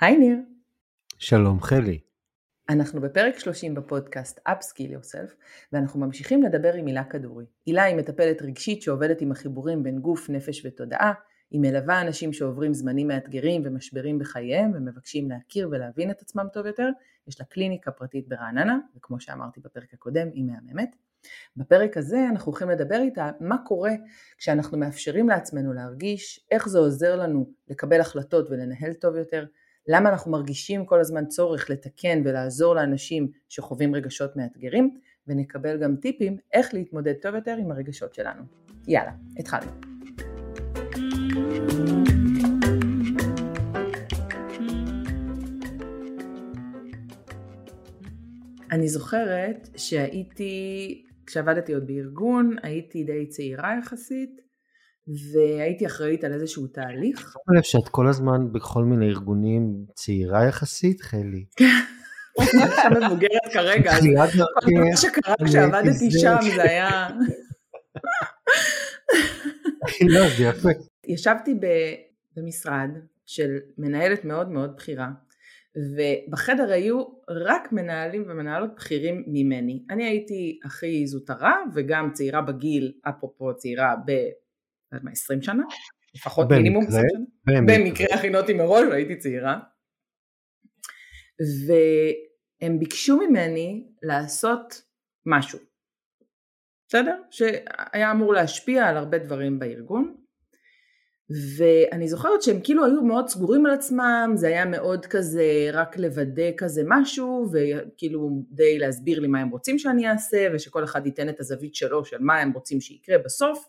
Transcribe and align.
היי 0.00 0.16
ניר. 0.16 0.36
שלום 1.18 1.60
חלי. 1.60 2.00
אנחנו 2.68 3.00
בפרק 3.00 3.38
30 3.38 3.74
בפודקאסט 3.74 4.40
Upskill 4.48 4.92
Yourself 4.92 5.34
ואנחנו 5.72 6.00
ממשיכים 6.00 6.42
לדבר 6.42 6.74
עם 6.74 6.86
הילה 6.86 7.04
כדורי. 7.04 7.44
הילה 7.66 7.82
היא 7.82 7.96
מטפלת 7.96 8.42
רגשית 8.42 8.82
שעובדת 8.82 9.20
עם 9.20 9.32
החיבורים 9.32 9.82
בין 9.82 9.98
גוף, 9.98 10.30
נפש 10.30 10.66
ותודעה. 10.66 11.12
היא 11.50 11.60
מלווה 11.60 12.00
אנשים 12.00 12.32
שעוברים 12.32 12.74
זמנים 12.74 13.08
מאתגרים 13.08 13.62
ומשברים 13.64 14.18
בחייהם 14.18 14.72
ומבקשים 14.74 15.30
להכיר 15.30 15.68
ולהבין 15.72 16.10
את 16.10 16.22
עצמם 16.22 16.46
טוב 16.52 16.66
יותר. 16.66 16.88
יש 17.28 17.40
לה 17.40 17.46
קליניקה 17.46 17.90
פרטית 17.90 18.28
ברעננה 18.28 18.78
וכמו 18.96 19.20
שאמרתי 19.20 19.60
בפרק 19.60 19.94
הקודם 19.94 20.28
היא 20.34 20.44
מהממת. 20.44 20.96
בפרק 21.56 21.96
הזה 21.96 22.26
אנחנו 22.30 22.52
הולכים 22.52 22.70
לדבר 22.70 23.00
איתה 23.00 23.30
מה 23.40 23.56
קורה 23.64 23.92
כשאנחנו 24.38 24.78
מאפשרים 24.78 25.28
לעצמנו 25.28 25.72
להרגיש, 25.72 26.46
איך 26.50 26.68
זה 26.68 26.78
עוזר 26.78 27.16
לנו 27.16 27.50
לקבל 27.68 28.00
החלטות 28.00 28.50
ולנהל 28.50 28.92
טוב 28.92 29.16
יותר, 29.16 29.46
למה 29.92 30.10
אנחנו 30.10 30.30
מרגישים 30.30 30.86
כל 30.86 31.00
הזמן 31.00 31.26
צורך 31.26 31.70
לתקן 31.70 32.22
ולעזור 32.24 32.74
לאנשים 32.74 33.28
שחווים 33.48 33.94
רגשות 33.94 34.36
מאתגרים, 34.36 34.98
ונקבל 35.26 35.78
גם 35.82 35.96
טיפים 35.96 36.36
איך 36.52 36.74
להתמודד 36.74 37.12
טוב 37.22 37.34
יותר 37.34 37.56
עם 37.56 37.70
הרגשות 37.70 38.14
שלנו. 38.14 38.42
יאללה, 38.88 39.12
התחלנו. 39.38 39.70
אני 48.70 48.88
זוכרת 48.88 49.68
שהייתי, 49.76 51.04
כשעבדתי 51.26 51.74
עוד 51.74 51.86
בארגון, 51.86 52.56
הייתי 52.62 53.04
די 53.04 53.26
צעירה 53.26 53.78
יחסית, 53.78 54.40
והייתי 55.32 55.86
אחראית 55.86 56.24
על 56.24 56.32
איזשהו 56.32 56.66
תהליך. 56.66 57.20
שמת 57.20 57.56
לב 57.56 57.62
שאת 57.62 57.88
כל 57.88 58.08
הזמן 58.08 58.52
בכל 58.52 58.84
מיני 58.84 59.08
ארגונים 59.08 59.84
צעירה 59.94 60.44
יחסית, 60.44 61.00
חלי. 61.00 61.44
אני 62.86 63.06
מבוגרת 63.06 63.52
כרגע, 63.52 63.92
אז 63.92 64.06
מה 64.06 64.96
שקרה 64.96 65.34
כשעבדתי 65.46 66.10
שם 66.10 66.36
זה 66.54 66.62
היה... 66.62 67.08
לא, 70.14 70.20
זה 70.38 70.44
יפה. 70.44 70.68
ישבתי 71.06 71.54
במשרד 72.36 72.90
של 73.26 73.58
מנהלת 73.78 74.24
מאוד 74.24 74.50
מאוד 74.50 74.76
בכירה, 74.76 75.08
ובחדר 75.76 76.72
היו 76.72 77.04
רק 77.28 77.72
מנהלים 77.72 78.24
ומנהלות 78.28 78.70
בכירים 78.76 79.24
ממני. 79.26 79.82
אני 79.90 80.04
הייתי 80.04 80.58
הכי 80.64 81.06
זוטרה 81.06 81.56
וגם 81.74 82.10
צעירה 82.12 82.42
בגיל, 82.42 82.92
אפרופו 83.08 83.56
צעירה 83.56 83.94
ב... 84.06 84.12
לא 84.92 84.96
יודעת 84.96 85.04
מה, 85.04 85.10
20 85.10 85.42
שנה? 85.42 85.62
לפחות 86.14 86.46
במקרה, 86.46 86.58
מינימום 86.58 86.86
20 86.86 87.04
שנה? 87.10 87.24
במקרה. 87.46 87.78
במקרה 87.78 88.18
הכינותי 88.18 88.52
מראש 88.54 88.84
והייתי 88.90 89.16
צעירה. 89.16 89.58
והם 91.66 92.78
ביקשו 92.78 93.16
ממני 93.16 93.86
לעשות 94.02 94.82
משהו. 95.26 95.58
בסדר? 96.88 97.16
שהיה 97.30 98.10
אמור 98.10 98.34
להשפיע 98.34 98.86
על 98.86 98.96
הרבה 98.96 99.18
דברים 99.18 99.58
בארגון. 99.58 100.14
ואני 101.58 102.08
זוכרת 102.08 102.42
שהם 102.42 102.60
כאילו 102.64 102.84
היו 102.84 103.02
מאוד 103.02 103.28
סגורים 103.28 103.66
על 103.66 103.72
עצמם, 103.72 104.32
זה 104.34 104.46
היה 104.46 104.64
מאוד 104.64 105.06
כזה 105.06 105.70
רק 105.72 105.96
לוודא 105.98 106.50
כזה 106.56 106.82
משהו, 106.86 107.50
וכאילו 107.52 108.44
די 108.50 108.78
להסביר 108.78 109.20
לי 109.20 109.28
מה 109.28 109.40
הם 109.40 109.48
רוצים 109.48 109.78
שאני 109.78 110.10
אעשה, 110.10 110.48
ושכל 110.54 110.84
אחד 110.84 111.06
ייתן 111.06 111.28
את 111.28 111.40
הזווית 111.40 111.74
שלו 111.74 112.04
של 112.04 112.16
מה 112.20 112.38
הם 112.38 112.52
רוצים 112.52 112.80
שיקרה 112.80 113.18
בסוף. 113.18 113.68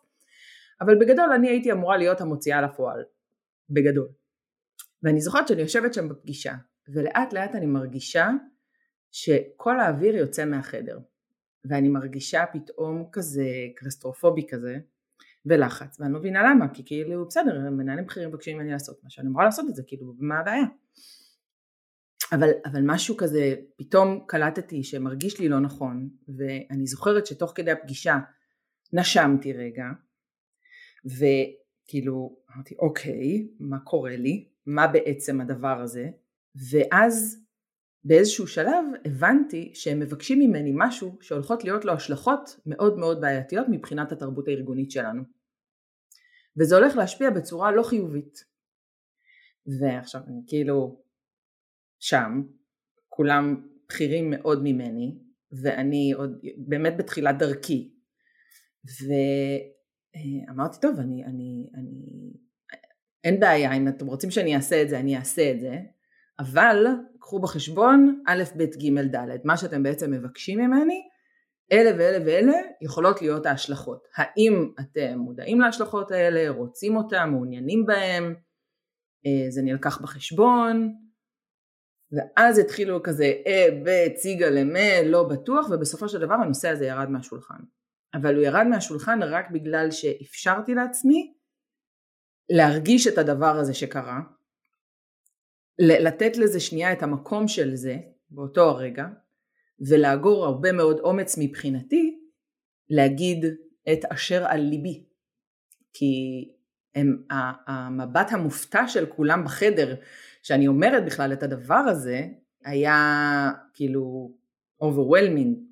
אבל 0.82 1.00
בגדול 1.00 1.32
אני 1.36 1.50
הייתי 1.50 1.72
אמורה 1.72 1.98
להיות 1.98 2.22
המוציאה 2.22 2.62
לפועל, 2.62 3.04
בגדול. 3.70 4.08
ואני 5.04 5.22
זוכרת 5.22 5.48
שאני 5.48 5.62
יושבת 5.62 5.94
שם 5.94 6.10
בפגישה, 6.10 6.54
ולאט 6.88 7.34
לאט 7.34 7.56
אני 7.56 7.66
מרגישה 7.66 8.30
שכל 9.12 9.80
האוויר 9.80 10.16
יוצא 10.16 10.46
מהחדר, 10.46 11.00
ואני 11.66 11.90
מרגישה 11.90 12.46
פתאום 12.54 13.10
כזה 13.12 13.46
קלסטרופובי 13.76 14.48
כזה, 14.50 14.78
ולחץ, 15.46 16.00
ואני 16.00 16.14
לא 16.14 16.20
מבינה 16.20 16.44
למה, 16.44 16.74
כי 16.74 16.84
כאילו 16.86 17.28
בסדר, 17.28 17.70
מנהלים 17.70 18.06
בכירים 18.06 18.30
מבקשים 18.30 18.58
ממני 18.58 18.72
לעשות 18.72 19.04
משהו, 19.04 19.22
אני 19.22 19.30
אמורה 19.30 19.46
לעשות 19.46 19.66
את 19.70 19.76
זה, 19.76 19.84
כאילו 19.88 20.14
מה 20.20 20.40
הבעיה? 20.40 20.64
אבל, 22.32 22.50
אבל 22.66 22.82
משהו 22.86 23.18
כזה, 23.18 23.56
פתאום 23.76 24.24
קלטתי 24.28 24.84
שמרגיש 24.84 25.40
לי 25.40 25.50
לא 25.50 25.60
נכון, 25.60 26.10
ואני 26.38 26.88
זוכרת 26.88 27.26
שתוך 27.26 27.52
כדי 27.56 27.72
הפגישה 27.72 28.18
נשמתי 28.94 29.54
רגע, 29.54 29.84
וכאילו 31.06 32.38
אמרתי 32.56 32.76
אוקיי, 32.80 33.48
מה 33.60 33.80
קורה 33.80 34.16
לי? 34.16 34.50
מה 34.66 34.88
בעצם 34.88 35.42
הדבר 35.42 35.82
הזה? 35.82 36.10
ואז 36.72 37.42
באיזשהו 38.04 38.48
שלב 38.48 38.86
הבנתי 39.06 39.72
שהם 39.74 40.00
מבקשים 40.00 40.40
ממני 40.40 40.72
משהו 40.76 41.18
שהולכות 41.22 41.64
להיות 41.64 41.86
לו 41.86 41.94
השלכות 41.94 42.60
מאוד 42.66 42.98
מאוד 42.98 43.22
בעייתיות 43.22 43.68
מבחינת 43.70 44.12
התרבות 44.12 44.48
הארגונית 44.48 44.92
שלנו. 44.92 45.24
וזה 46.60 46.76
הולך 46.76 46.96
להשפיע 46.96 47.30
בצורה 47.30 47.72
לא 47.72 47.84
חיובית. 47.84 48.44
ועכשיו 49.80 50.22
אני 50.28 50.42
כאילו 50.48 51.04
שם, 52.00 52.42
כולם 53.10 53.68
בכירים 53.88 54.30
מאוד 54.30 54.60
ממני, 54.64 55.20
ואני 55.64 56.12
עוד 56.16 56.40
באמת 56.58 56.98
בתחילת 56.98 57.38
דרכי. 57.38 57.94
ואמרתי 60.16 60.78
טוב 60.82 61.00
אני, 61.00 61.26
אני, 61.26 61.70
אני, 61.76 62.34
אין 63.24 63.40
בעיה 63.40 63.74
אם 63.74 63.88
אתם 63.88 64.08
רוצים 64.08 64.32
שאני 64.32 64.56
אעשה 64.56 64.82
את 64.82 64.90
זה 64.90 65.00
אני 65.00 65.18
אעשה 65.18 65.52
את 65.52 65.60
זה 65.60 65.78
אבל 66.40 66.86
קחו 67.20 67.40
בחשבון 67.40 68.24
א', 68.28 68.44
ב', 68.58 68.64
ג', 68.64 69.16
ד', 69.16 69.38
מה 69.44 69.58
שאתם 69.58 69.84
בעצם 69.84 70.12
מבקשים 70.12 70.60
ממני, 70.60 71.02
אלה 71.72 71.92
ואלה 71.98 72.26
ואלה 72.26 72.58
יכולות 72.82 73.22
להיות 73.22 73.46
ההשלכות. 73.46 74.08
האם 74.16 74.72
אתם 74.80 75.18
מודעים 75.18 75.60
להשלכות 75.60 76.12
האלה, 76.12 76.50
רוצים 76.50 76.96
אותם, 76.96 77.30
מעוניינים 77.32 77.86
בהם, 77.86 78.36
אה, 79.26 79.52
זה 79.52 79.62
נלקח 79.62 80.02
בחשבון, 80.02 80.96
ואז 82.12 82.60
התחילו 82.60 83.04
כזה 83.04 83.34
אה, 83.48 83.68
ב', 83.86 84.14
ציגה 84.16 84.50
למה, 84.50 85.02
לא 85.06 85.24
בטוח, 85.24 85.70
ובסופו 85.72 86.10
של 86.10 86.20
דבר 86.20 86.34
הנושא 86.34 86.70
הזה 86.70 86.86
ירד 86.86 87.10
מהשולחן. 87.10 87.64
אבל 88.14 88.36
הוא 88.36 88.44
ירד 88.44 88.68
מהשולחן 88.70 89.24
רק 89.24 89.52
בגלל 89.52 89.92
שאפשרתי 89.92 90.74
לעצמי 90.74 91.34
להרגיש 92.50 93.08
את 93.08 93.18
הדבר 93.18 93.58
הזה 93.58 93.74
שקרה, 93.74 94.20
לתת 95.80 96.38
לזה 96.38 96.60
שנייה 96.60 96.94
את 96.94 97.04
המקום 97.04 97.48
של 97.48 97.76
זה 97.76 97.98
באותו 98.30 98.70
הרגע 98.70 99.06
ולאגור 99.80 100.46
הרבה 100.46 100.72
מאוד 100.72 101.00
אומץ 101.00 101.36
מבחינתי 101.40 102.20
להגיד 102.90 103.46
את 103.94 104.06
אשר 104.06 104.46
על 104.46 104.62
ליבי. 104.62 105.06
כי 105.94 106.14
הם, 106.96 107.24
המבט 107.68 108.32
המופתע 108.32 108.88
של 108.88 109.06
כולם 109.06 109.44
בחדר 109.46 109.96
שאני 110.44 110.68
אומרת 110.68 111.06
בכלל 111.06 111.34
את 111.34 111.44
הדבר 111.44 111.76
הזה 111.76 112.28
היה 112.66 113.50
כאילו 113.74 114.32
overwhelming 114.84 115.71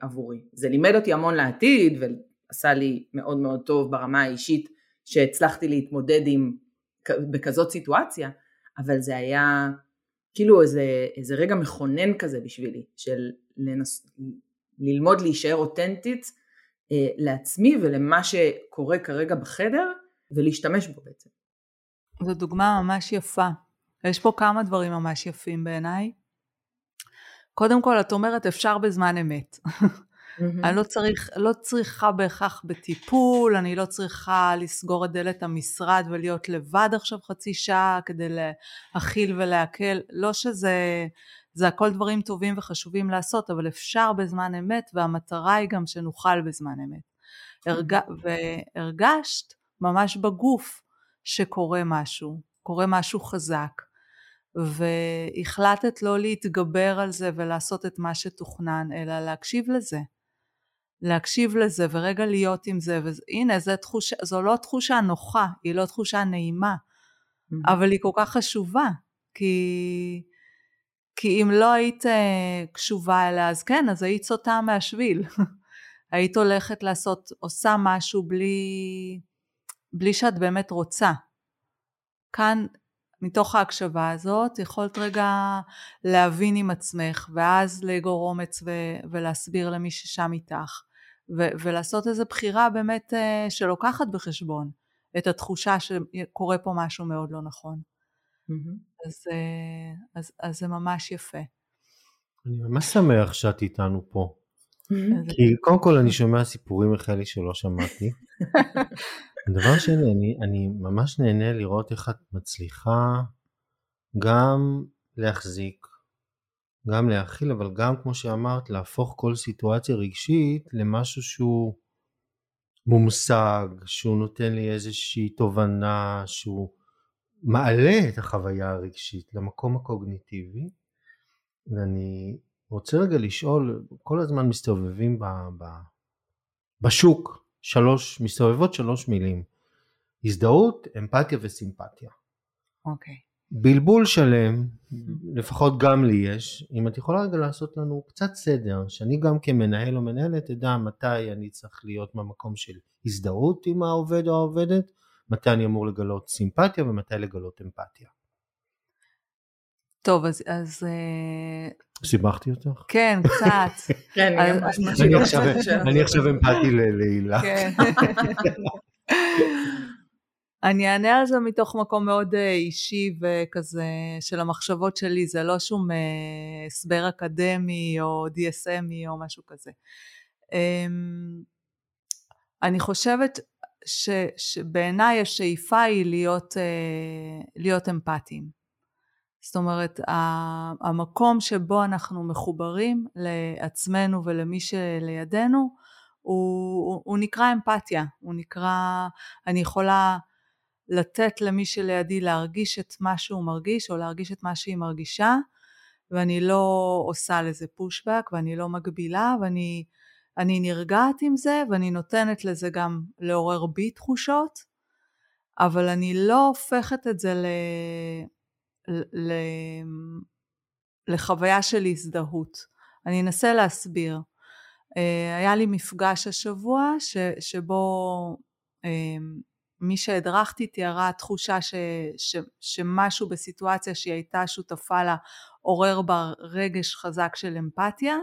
עבורי 0.00 0.44
זה 0.52 0.68
לימד 0.68 0.94
אותי 0.94 1.12
המון 1.12 1.34
לעתיד 1.34 1.98
ועשה 2.00 2.74
לי 2.74 3.04
מאוד 3.14 3.38
מאוד 3.38 3.60
טוב 3.66 3.90
ברמה 3.90 4.22
האישית 4.22 4.68
שהצלחתי 5.04 5.68
להתמודד 5.68 6.20
עם 6.26 6.52
בכזאת 7.30 7.70
סיטואציה 7.70 8.30
אבל 8.78 9.00
זה 9.00 9.16
היה 9.16 9.70
כאילו 10.34 10.62
איזה, 10.62 11.06
איזה 11.16 11.34
רגע 11.34 11.54
מכונן 11.54 12.18
כזה 12.18 12.40
בשבילי, 12.40 12.84
של 12.96 13.30
לנס, 13.56 14.06
ללמוד 14.78 15.20
להישאר 15.20 15.56
אותנטית 15.56 16.32
אה, 16.92 17.08
לעצמי 17.16 17.76
ולמה 17.82 18.24
שקורה 18.24 18.98
כרגע 18.98 19.34
בחדר 19.34 19.92
ולהשתמש 20.30 20.88
בו 20.88 21.02
בעצם. 21.04 21.30
זו 22.22 22.34
דוגמה 22.34 22.82
ממש 22.82 23.12
יפה. 23.12 23.48
יש 24.04 24.18
פה 24.18 24.32
כמה 24.36 24.62
דברים 24.62 24.92
ממש 24.92 25.26
יפים 25.26 25.64
בעיניי. 25.64 26.12
קודם 27.54 27.82
כל, 27.82 28.00
את 28.00 28.12
אומרת 28.12 28.46
אפשר 28.46 28.78
בזמן 28.78 29.16
אמת. 29.16 29.58
Mm-hmm. 30.38 30.42
אני 30.64 30.76
לא, 30.76 30.82
צריך, 30.82 31.30
לא 31.36 31.52
צריכה 31.52 32.12
בהכרח 32.12 32.62
בטיפול, 32.64 33.56
אני 33.56 33.76
לא 33.76 33.86
צריכה 33.86 34.56
לסגור 34.56 35.04
את 35.04 35.12
דלת 35.12 35.42
המשרד 35.42 36.06
ולהיות 36.10 36.48
לבד 36.48 36.88
עכשיו 36.92 37.18
חצי 37.22 37.54
שעה 37.54 38.00
כדי 38.06 38.28
להכיל 38.94 39.42
ולהקל, 39.42 40.00
לא 40.10 40.32
שזה, 40.32 41.06
זה 41.52 41.68
הכל 41.68 41.90
דברים 41.90 42.22
טובים 42.22 42.58
וחשובים 42.58 43.10
לעשות, 43.10 43.50
אבל 43.50 43.68
אפשר 43.68 44.12
בזמן 44.12 44.54
אמת 44.54 44.90
והמטרה 44.94 45.54
היא 45.54 45.68
גם 45.68 45.86
שנוכל 45.86 46.40
בזמן 46.40 46.74
אמת. 46.84 47.02
הרג... 47.66 47.98
והרגשת 48.22 49.54
ממש 49.80 50.16
בגוף 50.16 50.82
שקורה 51.24 51.82
משהו, 51.84 52.40
קורה 52.62 52.86
משהו 52.86 53.20
חזק. 53.20 53.82
והחלטת 54.54 56.02
לא 56.02 56.18
להתגבר 56.18 57.00
על 57.00 57.10
זה 57.10 57.30
ולעשות 57.36 57.86
את 57.86 57.98
מה 57.98 58.14
שתוכנן, 58.14 58.88
אלא 58.92 59.20
להקשיב 59.20 59.70
לזה. 59.70 59.98
להקשיב 61.02 61.56
לזה 61.56 61.86
ורגע 61.90 62.26
להיות 62.26 62.66
עם 62.66 62.80
זה, 62.80 63.00
והנה 63.04 63.58
זו, 63.58 63.76
תחושה, 63.76 64.16
זו 64.22 64.42
לא 64.42 64.56
תחושה 64.56 65.00
נוחה, 65.00 65.46
היא 65.64 65.74
לא 65.74 65.86
תחושה 65.86 66.24
נעימה, 66.24 66.74
mm-hmm. 66.74 67.72
אבל 67.72 67.90
היא 67.90 67.98
כל 68.02 68.10
כך 68.16 68.30
חשובה, 68.30 68.88
כי, 69.34 70.22
כי 71.16 71.42
אם 71.42 71.50
לא 71.50 71.72
היית 71.72 72.06
אה, 72.06 72.64
קשובה 72.72 73.28
אליה, 73.28 73.50
אז 73.50 73.62
כן, 73.62 73.86
אז 73.90 74.02
היית 74.02 74.24
סוטה 74.24 74.60
מהשביל. 74.60 75.22
היית 76.12 76.36
הולכת 76.36 76.82
לעשות, 76.82 77.28
עושה 77.38 77.76
משהו 77.78 78.22
בלי, 78.22 79.20
בלי 79.92 80.12
שאת 80.12 80.38
באמת 80.38 80.70
רוצה. 80.70 81.12
כאן, 82.32 82.66
מתוך 83.22 83.54
ההקשבה 83.54 84.10
הזאת, 84.10 84.58
יכולת 84.58 84.98
רגע 84.98 85.60
להבין 86.04 86.56
עם 86.56 86.70
עצמך, 86.70 87.30
ואז 87.34 87.84
לאגור 87.84 88.28
אומץ 88.28 88.62
ו- 88.62 89.08
ולהסביר 89.10 89.70
למי 89.70 89.90
ששם 89.90 90.32
איתך, 90.32 90.82
ו- 91.38 91.50
ולעשות 91.62 92.06
איזו 92.06 92.24
בחירה 92.30 92.70
באמת 92.70 93.12
uh, 93.12 93.50
שלוקחת 93.50 94.06
בחשבון 94.12 94.70
את 95.18 95.26
התחושה 95.26 95.76
שקורה 95.80 96.58
פה 96.58 96.72
משהו 96.76 97.04
מאוד 97.06 97.30
לא 97.30 97.42
נכון. 97.42 97.80
Mm-hmm. 98.50 99.06
אז, 99.06 99.24
uh, 99.30 100.18
אז, 100.18 100.32
אז 100.42 100.58
זה 100.58 100.68
ממש 100.68 101.12
יפה. 101.12 101.38
אני 102.46 102.56
ממש 102.56 102.84
שמח 102.84 103.32
שאת 103.32 103.62
איתנו 103.62 104.10
פה. 104.10 104.34
כי 105.28 105.56
קודם 105.60 105.78
כל 105.78 105.96
אני 105.96 106.12
שומע 106.12 106.44
סיפורים 106.44 106.92
מחלי 106.92 107.26
שלא 107.26 107.54
שמעתי. 107.54 108.10
דבר 109.48 109.78
שני, 109.78 110.12
אני, 110.12 110.38
אני 110.42 110.68
ממש 110.68 111.20
נהנה 111.20 111.52
לראות 111.52 111.92
איך 111.92 112.08
את 112.08 112.32
מצליחה 112.32 113.22
גם 114.18 114.84
להחזיק, 115.16 115.86
גם 116.88 117.08
להכיל, 117.08 117.52
אבל 117.52 117.74
גם 117.74 117.94
כמו 118.02 118.14
שאמרת, 118.14 118.70
להפוך 118.70 119.14
כל 119.16 119.34
סיטואציה 119.34 119.94
רגשית 119.94 120.68
למשהו 120.72 121.22
שהוא 121.22 121.74
מומשג, 122.86 123.68
שהוא 123.86 124.16
נותן 124.18 124.52
לי 124.52 124.70
איזושהי 124.70 125.28
תובנה, 125.28 126.22
שהוא 126.26 126.72
מעלה 127.42 128.08
את 128.08 128.18
החוויה 128.18 128.70
הרגשית 128.70 129.34
למקום 129.34 129.76
הקוגניטיבי. 129.76 130.70
ואני 131.66 132.38
רוצה 132.70 132.96
רגע 132.96 133.18
לשאול, 133.18 133.86
כל 134.02 134.20
הזמן 134.20 134.48
מסתובבים 134.48 135.18
ב, 135.18 135.24
ב, 135.58 135.64
בשוק 136.80 137.43
שלוש, 137.64 138.20
מסתובבות 138.20 138.74
שלוש 138.74 139.08
מילים, 139.08 139.42
הזדהות, 140.24 140.86
אמפתיה 140.98 141.38
וסימפתיה. 141.40 142.10
אוקיי. 142.84 143.14
Okay. 143.14 143.18
בלבול 143.50 144.04
שלם, 144.04 144.66
לפחות 145.34 145.78
גם 145.78 146.04
לי 146.04 146.16
יש, 146.16 146.68
אם 146.72 146.88
את 146.88 146.98
יכולה 146.98 147.22
רגע 147.22 147.36
לעשות 147.36 147.76
לנו 147.76 148.02
קצת 148.08 148.34
סדר, 148.34 148.88
שאני 148.88 149.16
גם 149.16 149.38
כמנהל 149.38 149.96
או 149.96 150.02
מנהלת 150.02 150.50
אדע 150.50 150.76
מתי 150.76 151.32
אני 151.32 151.50
צריך 151.50 151.80
להיות 151.84 152.14
במקום 152.14 152.56
של 152.56 152.72
הזדהות 153.06 153.66
עם 153.66 153.82
העובד 153.82 154.28
או 154.28 154.34
העובדת, 154.34 154.90
מתי 155.30 155.50
אני 155.50 155.64
אמור 155.64 155.86
לגלות 155.86 156.28
סימפתיה 156.28 156.84
ומתי 156.84 157.14
לגלות 157.14 157.60
אמפתיה. 157.62 158.08
טוב, 160.04 160.24
אז... 160.24 160.42
אז 160.46 160.82
אה, 160.86 161.68
סיבכתי 162.04 162.50
אותך? 162.50 162.82
כן, 162.88 163.20
קצת. 163.22 163.94
כן, 164.14 164.38
אני 165.86 166.02
עכשיו 166.02 166.30
אמפתי 166.30 166.70
להילה. 166.70 167.42
כן. 167.42 167.70
אני 170.64 170.92
אענה 170.92 171.18
על 171.18 171.26
זה 171.26 171.40
מתוך 171.40 171.76
מקום 171.80 172.06
מאוד 172.06 172.34
אה, 172.34 172.52
אישי 172.52 173.18
וכזה 173.20 173.84
של 174.20 174.40
המחשבות 174.40 174.96
שלי, 174.96 175.26
זה 175.26 175.42
לא 175.42 175.58
שום 175.58 175.90
אה, 175.90 176.66
הסבר 176.66 177.08
אקדמי 177.08 178.00
או 178.00 178.26
DSMי 178.26 179.08
או 179.08 179.20
משהו 179.20 179.42
כזה. 179.46 179.70
אמ, 180.52 181.42
אני 182.62 182.80
חושבת 182.80 183.40
ש, 183.86 184.08
שבעיניי 184.36 185.20
השאיפה 185.20 185.82
היא 185.82 186.06
להיות, 186.06 186.56
להיות 187.56 187.88
אמפתיים. 187.88 188.63
זאת 189.44 189.56
אומרת, 189.56 190.00
המקום 190.80 191.40
שבו 191.40 191.84
אנחנו 191.84 192.24
מחוברים 192.24 193.06
לעצמנו 193.16 194.24
ולמי 194.24 194.60
שלידינו, 194.60 195.76
הוא, 196.22 197.02
הוא 197.04 197.18
נקרא 197.18 197.52
אמפתיה, 197.52 198.04
הוא 198.20 198.34
נקרא, 198.34 199.08
אני 199.46 199.60
יכולה 199.60 200.18
לתת 200.88 201.40
למי 201.40 201.64
שלידי 201.64 202.20
להרגיש 202.20 202.78
את 202.78 202.94
מה 203.00 203.18
שהוא 203.18 203.44
מרגיש 203.44 203.90
או 203.90 203.96
להרגיש 203.96 204.32
את 204.32 204.42
מה 204.42 204.56
שהיא 204.56 204.76
מרגישה, 204.76 205.36
ואני 206.10 206.40
לא 206.40 207.02
עושה 207.06 207.42
לזה 207.42 207.66
פושבק 207.74 208.30
ואני 208.32 208.56
לא 208.56 208.68
מגבילה 208.68 209.34
ואני 209.40 209.84
אני 210.38 210.60
נרגעת 210.60 211.16
עם 211.22 211.36
זה 211.36 211.62
ואני 211.70 211.90
נותנת 211.90 212.44
לזה 212.44 212.70
גם 212.70 213.02
לעורר 213.18 213.66
בי 213.66 213.90
תחושות, 213.90 214.58
אבל 215.58 215.88
אני 215.88 216.14
לא 216.16 216.46
הופכת 216.46 217.06
את 217.06 217.18
זה 217.18 217.34
ל... 217.34 217.46
לחוויה 221.08 221.62
של 221.62 221.84
הזדהות. 221.86 222.58
אני 223.06 223.20
אנסה 223.20 223.54
להסביר. 223.54 224.20
אה, 224.96 225.36
היה 225.36 225.56
לי 225.56 225.66
מפגש 225.66 226.26
השבוע 226.26 226.94
ש, 226.98 227.16
שבו 227.40 228.36
אה, 228.84 229.16
מי 229.80 229.96
שהדרכתי 229.96 230.66
תיארה 230.66 231.10
תחושה 231.18 231.62
ש, 231.62 231.74
ש, 232.16 232.36
שמשהו 232.60 233.28
בסיטואציה 233.28 233.94
שהיא 233.94 234.12
הייתה 234.12 234.46
שותפה 234.46 235.04
לה 235.04 235.16
עורר 235.62 236.02
בה 236.02 236.32
רגש 236.38 236.94
חזק 236.94 237.36
של 237.36 237.56
אמפתיה 237.56 238.16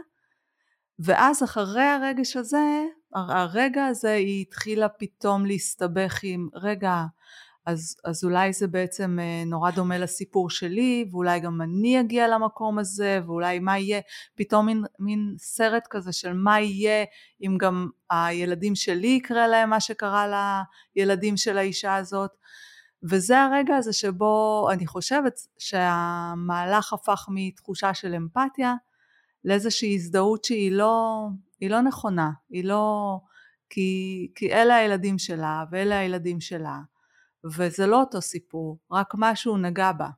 ואז 1.00 1.44
אחרי 1.44 1.84
הרגש 1.84 2.38
הזה, 2.38 2.86
הרגע 3.16 3.86
הזה 3.86 4.12
היא 4.12 4.42
התחילה 4.42 4.90
פתאום 4.90 5.46
להסתבך 5.46 6.20
עם 6.24 6.48
רגע 6.54 7.04
אז, 7.66 7.96
אז 8.06 8.24
אולי 8.24 8.54
זה 8.54 8.68
בעצם 8.68 9.20
אה, 9.22 9.44
נורא 9.46 9.72
דומה 9.72 9.98
לסיפור 9.98 10.50
שלי, 10.50 11.06
ואולי 11.12 11.40
גם 11.40 11.62
אני 11.62 12.00
אגיע 12.00 12.28
למקום 12.28 12.80
הזה, 12.80 13.20
ואולי 13.26 13.60
מה 13.60 13.78
יהיה, 13.78 14.02
פתאום 14.36 14.66
מין, 14.66 14.84
מין 15.00 15.36
סרט 15.38 15.88
כזה 15.90 16.14
של 16.14 16.34
מה 16.34 16.60
יהיה 16.60 17.06
אם 17.42 17.58
גם 17.60 17.88
הילדים 18.10 18.76
שלי 18.76 19.08
יקרה 19.08 19.48
להם 19.48 19.70
מה 19.70 19.80
שקרה 19.80 20.64
לילדים 20.96 21.38
של 21.38 21.58
האישה 21.58 21.96
הזאת. 21.96 22.32
וזה 23.04 23.42
הרגע 23.42 23.76
הזה 23.76 23.94
שבו 23.94 24.68
אני 24.72 24.88
חושבת 24.88 25.34
שהמהלך 25.58 26.94
הפך 26.94 27.26
מתחושה 27.30 27.94
של 27.94 28.16
אמפתיה 28.16 28.74
לאיזושהי 29.46 29.96
הזדהות 29.96 30.44
שהיא 30.44 30.72
לא, 30.72 31.28
לא 31.62 31.82
נכונה, 31.82 32.32
היא 32.50 32.64
לא, 32.64 33.18
כי, 33.70 34.32
כי 34.36 34.54
אלה 34.54 34.76
הילדים 34.76 35.20
שלה 35.20 35.64
ואלה 35.72 36.00
הילדים 36.00 36.42
שלה. 36.42 36.80
וזה 37.46 37.88
לא 37.88 38.00
אותו 38.00 38.22
סיפור, 38.22 38.78
רק 38.92 39.14
משהו 39.18 39.58
נגע 39.58 39.92
בה. 39.92 40.10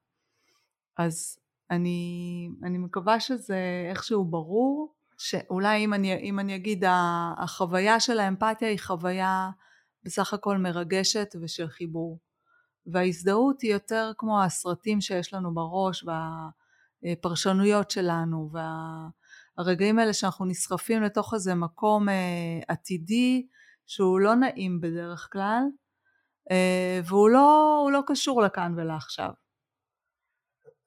אז 0.98 1.38
אני, 1.72 2.50
אני 2.64 2.78
מקווה 2.78 3.20
שזה 3.20 3.57
איכשהו 3.90 4.26
ברור, 4.26 4.94
שאולי 5.18 5.86
אם 5.86 5.94
אני, 5.94 6.14
אם 6.14 6.40
אני 6.40 6.56
אגיד 6.56 6.83
החוויה 7.38 8.00
של 8.00 8.19
האמפתיה 8.19 8.69
היא 8.69 8.80
חוויה 8.80 9.50
בסך 10.04 10.33
הכל 10.33 10.57
מרגשת 10.57 11.36
ושל 11.42 11.68
חיבור. 11.68 12.19
וההזדהות 12.86 13.62
היא 13.62 13.74
יותר 13.74 14.12
כמו 14.18 14.44
הסרטים 14.44 15.02
שיש 15.02 15.33
לנו 15.33 15.54
בראש 15.54 16.06
והפרשנויות 17.04 17.92
שלנו 17.92 18.52
והרגעים 19.57 20.00
האלה 20.00 20.14
שאנחנו 20.14 20.45
נסחפים 20.45 21.04
לתוך 21.04 21.33
איזה 21.33 21.56
מקום 21.56 22.09
אה, 22.09 22.59
עתידי 22.68 23.47
שהוא 23.86 24.19
לא 24.19 24.36
נעים 24.36 24.81
בדרך 24.81 25.30
כלל 25.31 25.64
והוא 27.06 27.30
לא, 27.30 27.90
לא 27.94 28.02
קשור 28.07 28.42
לכאן 28.42 28.73
ולעכשיו. 28.78 29.30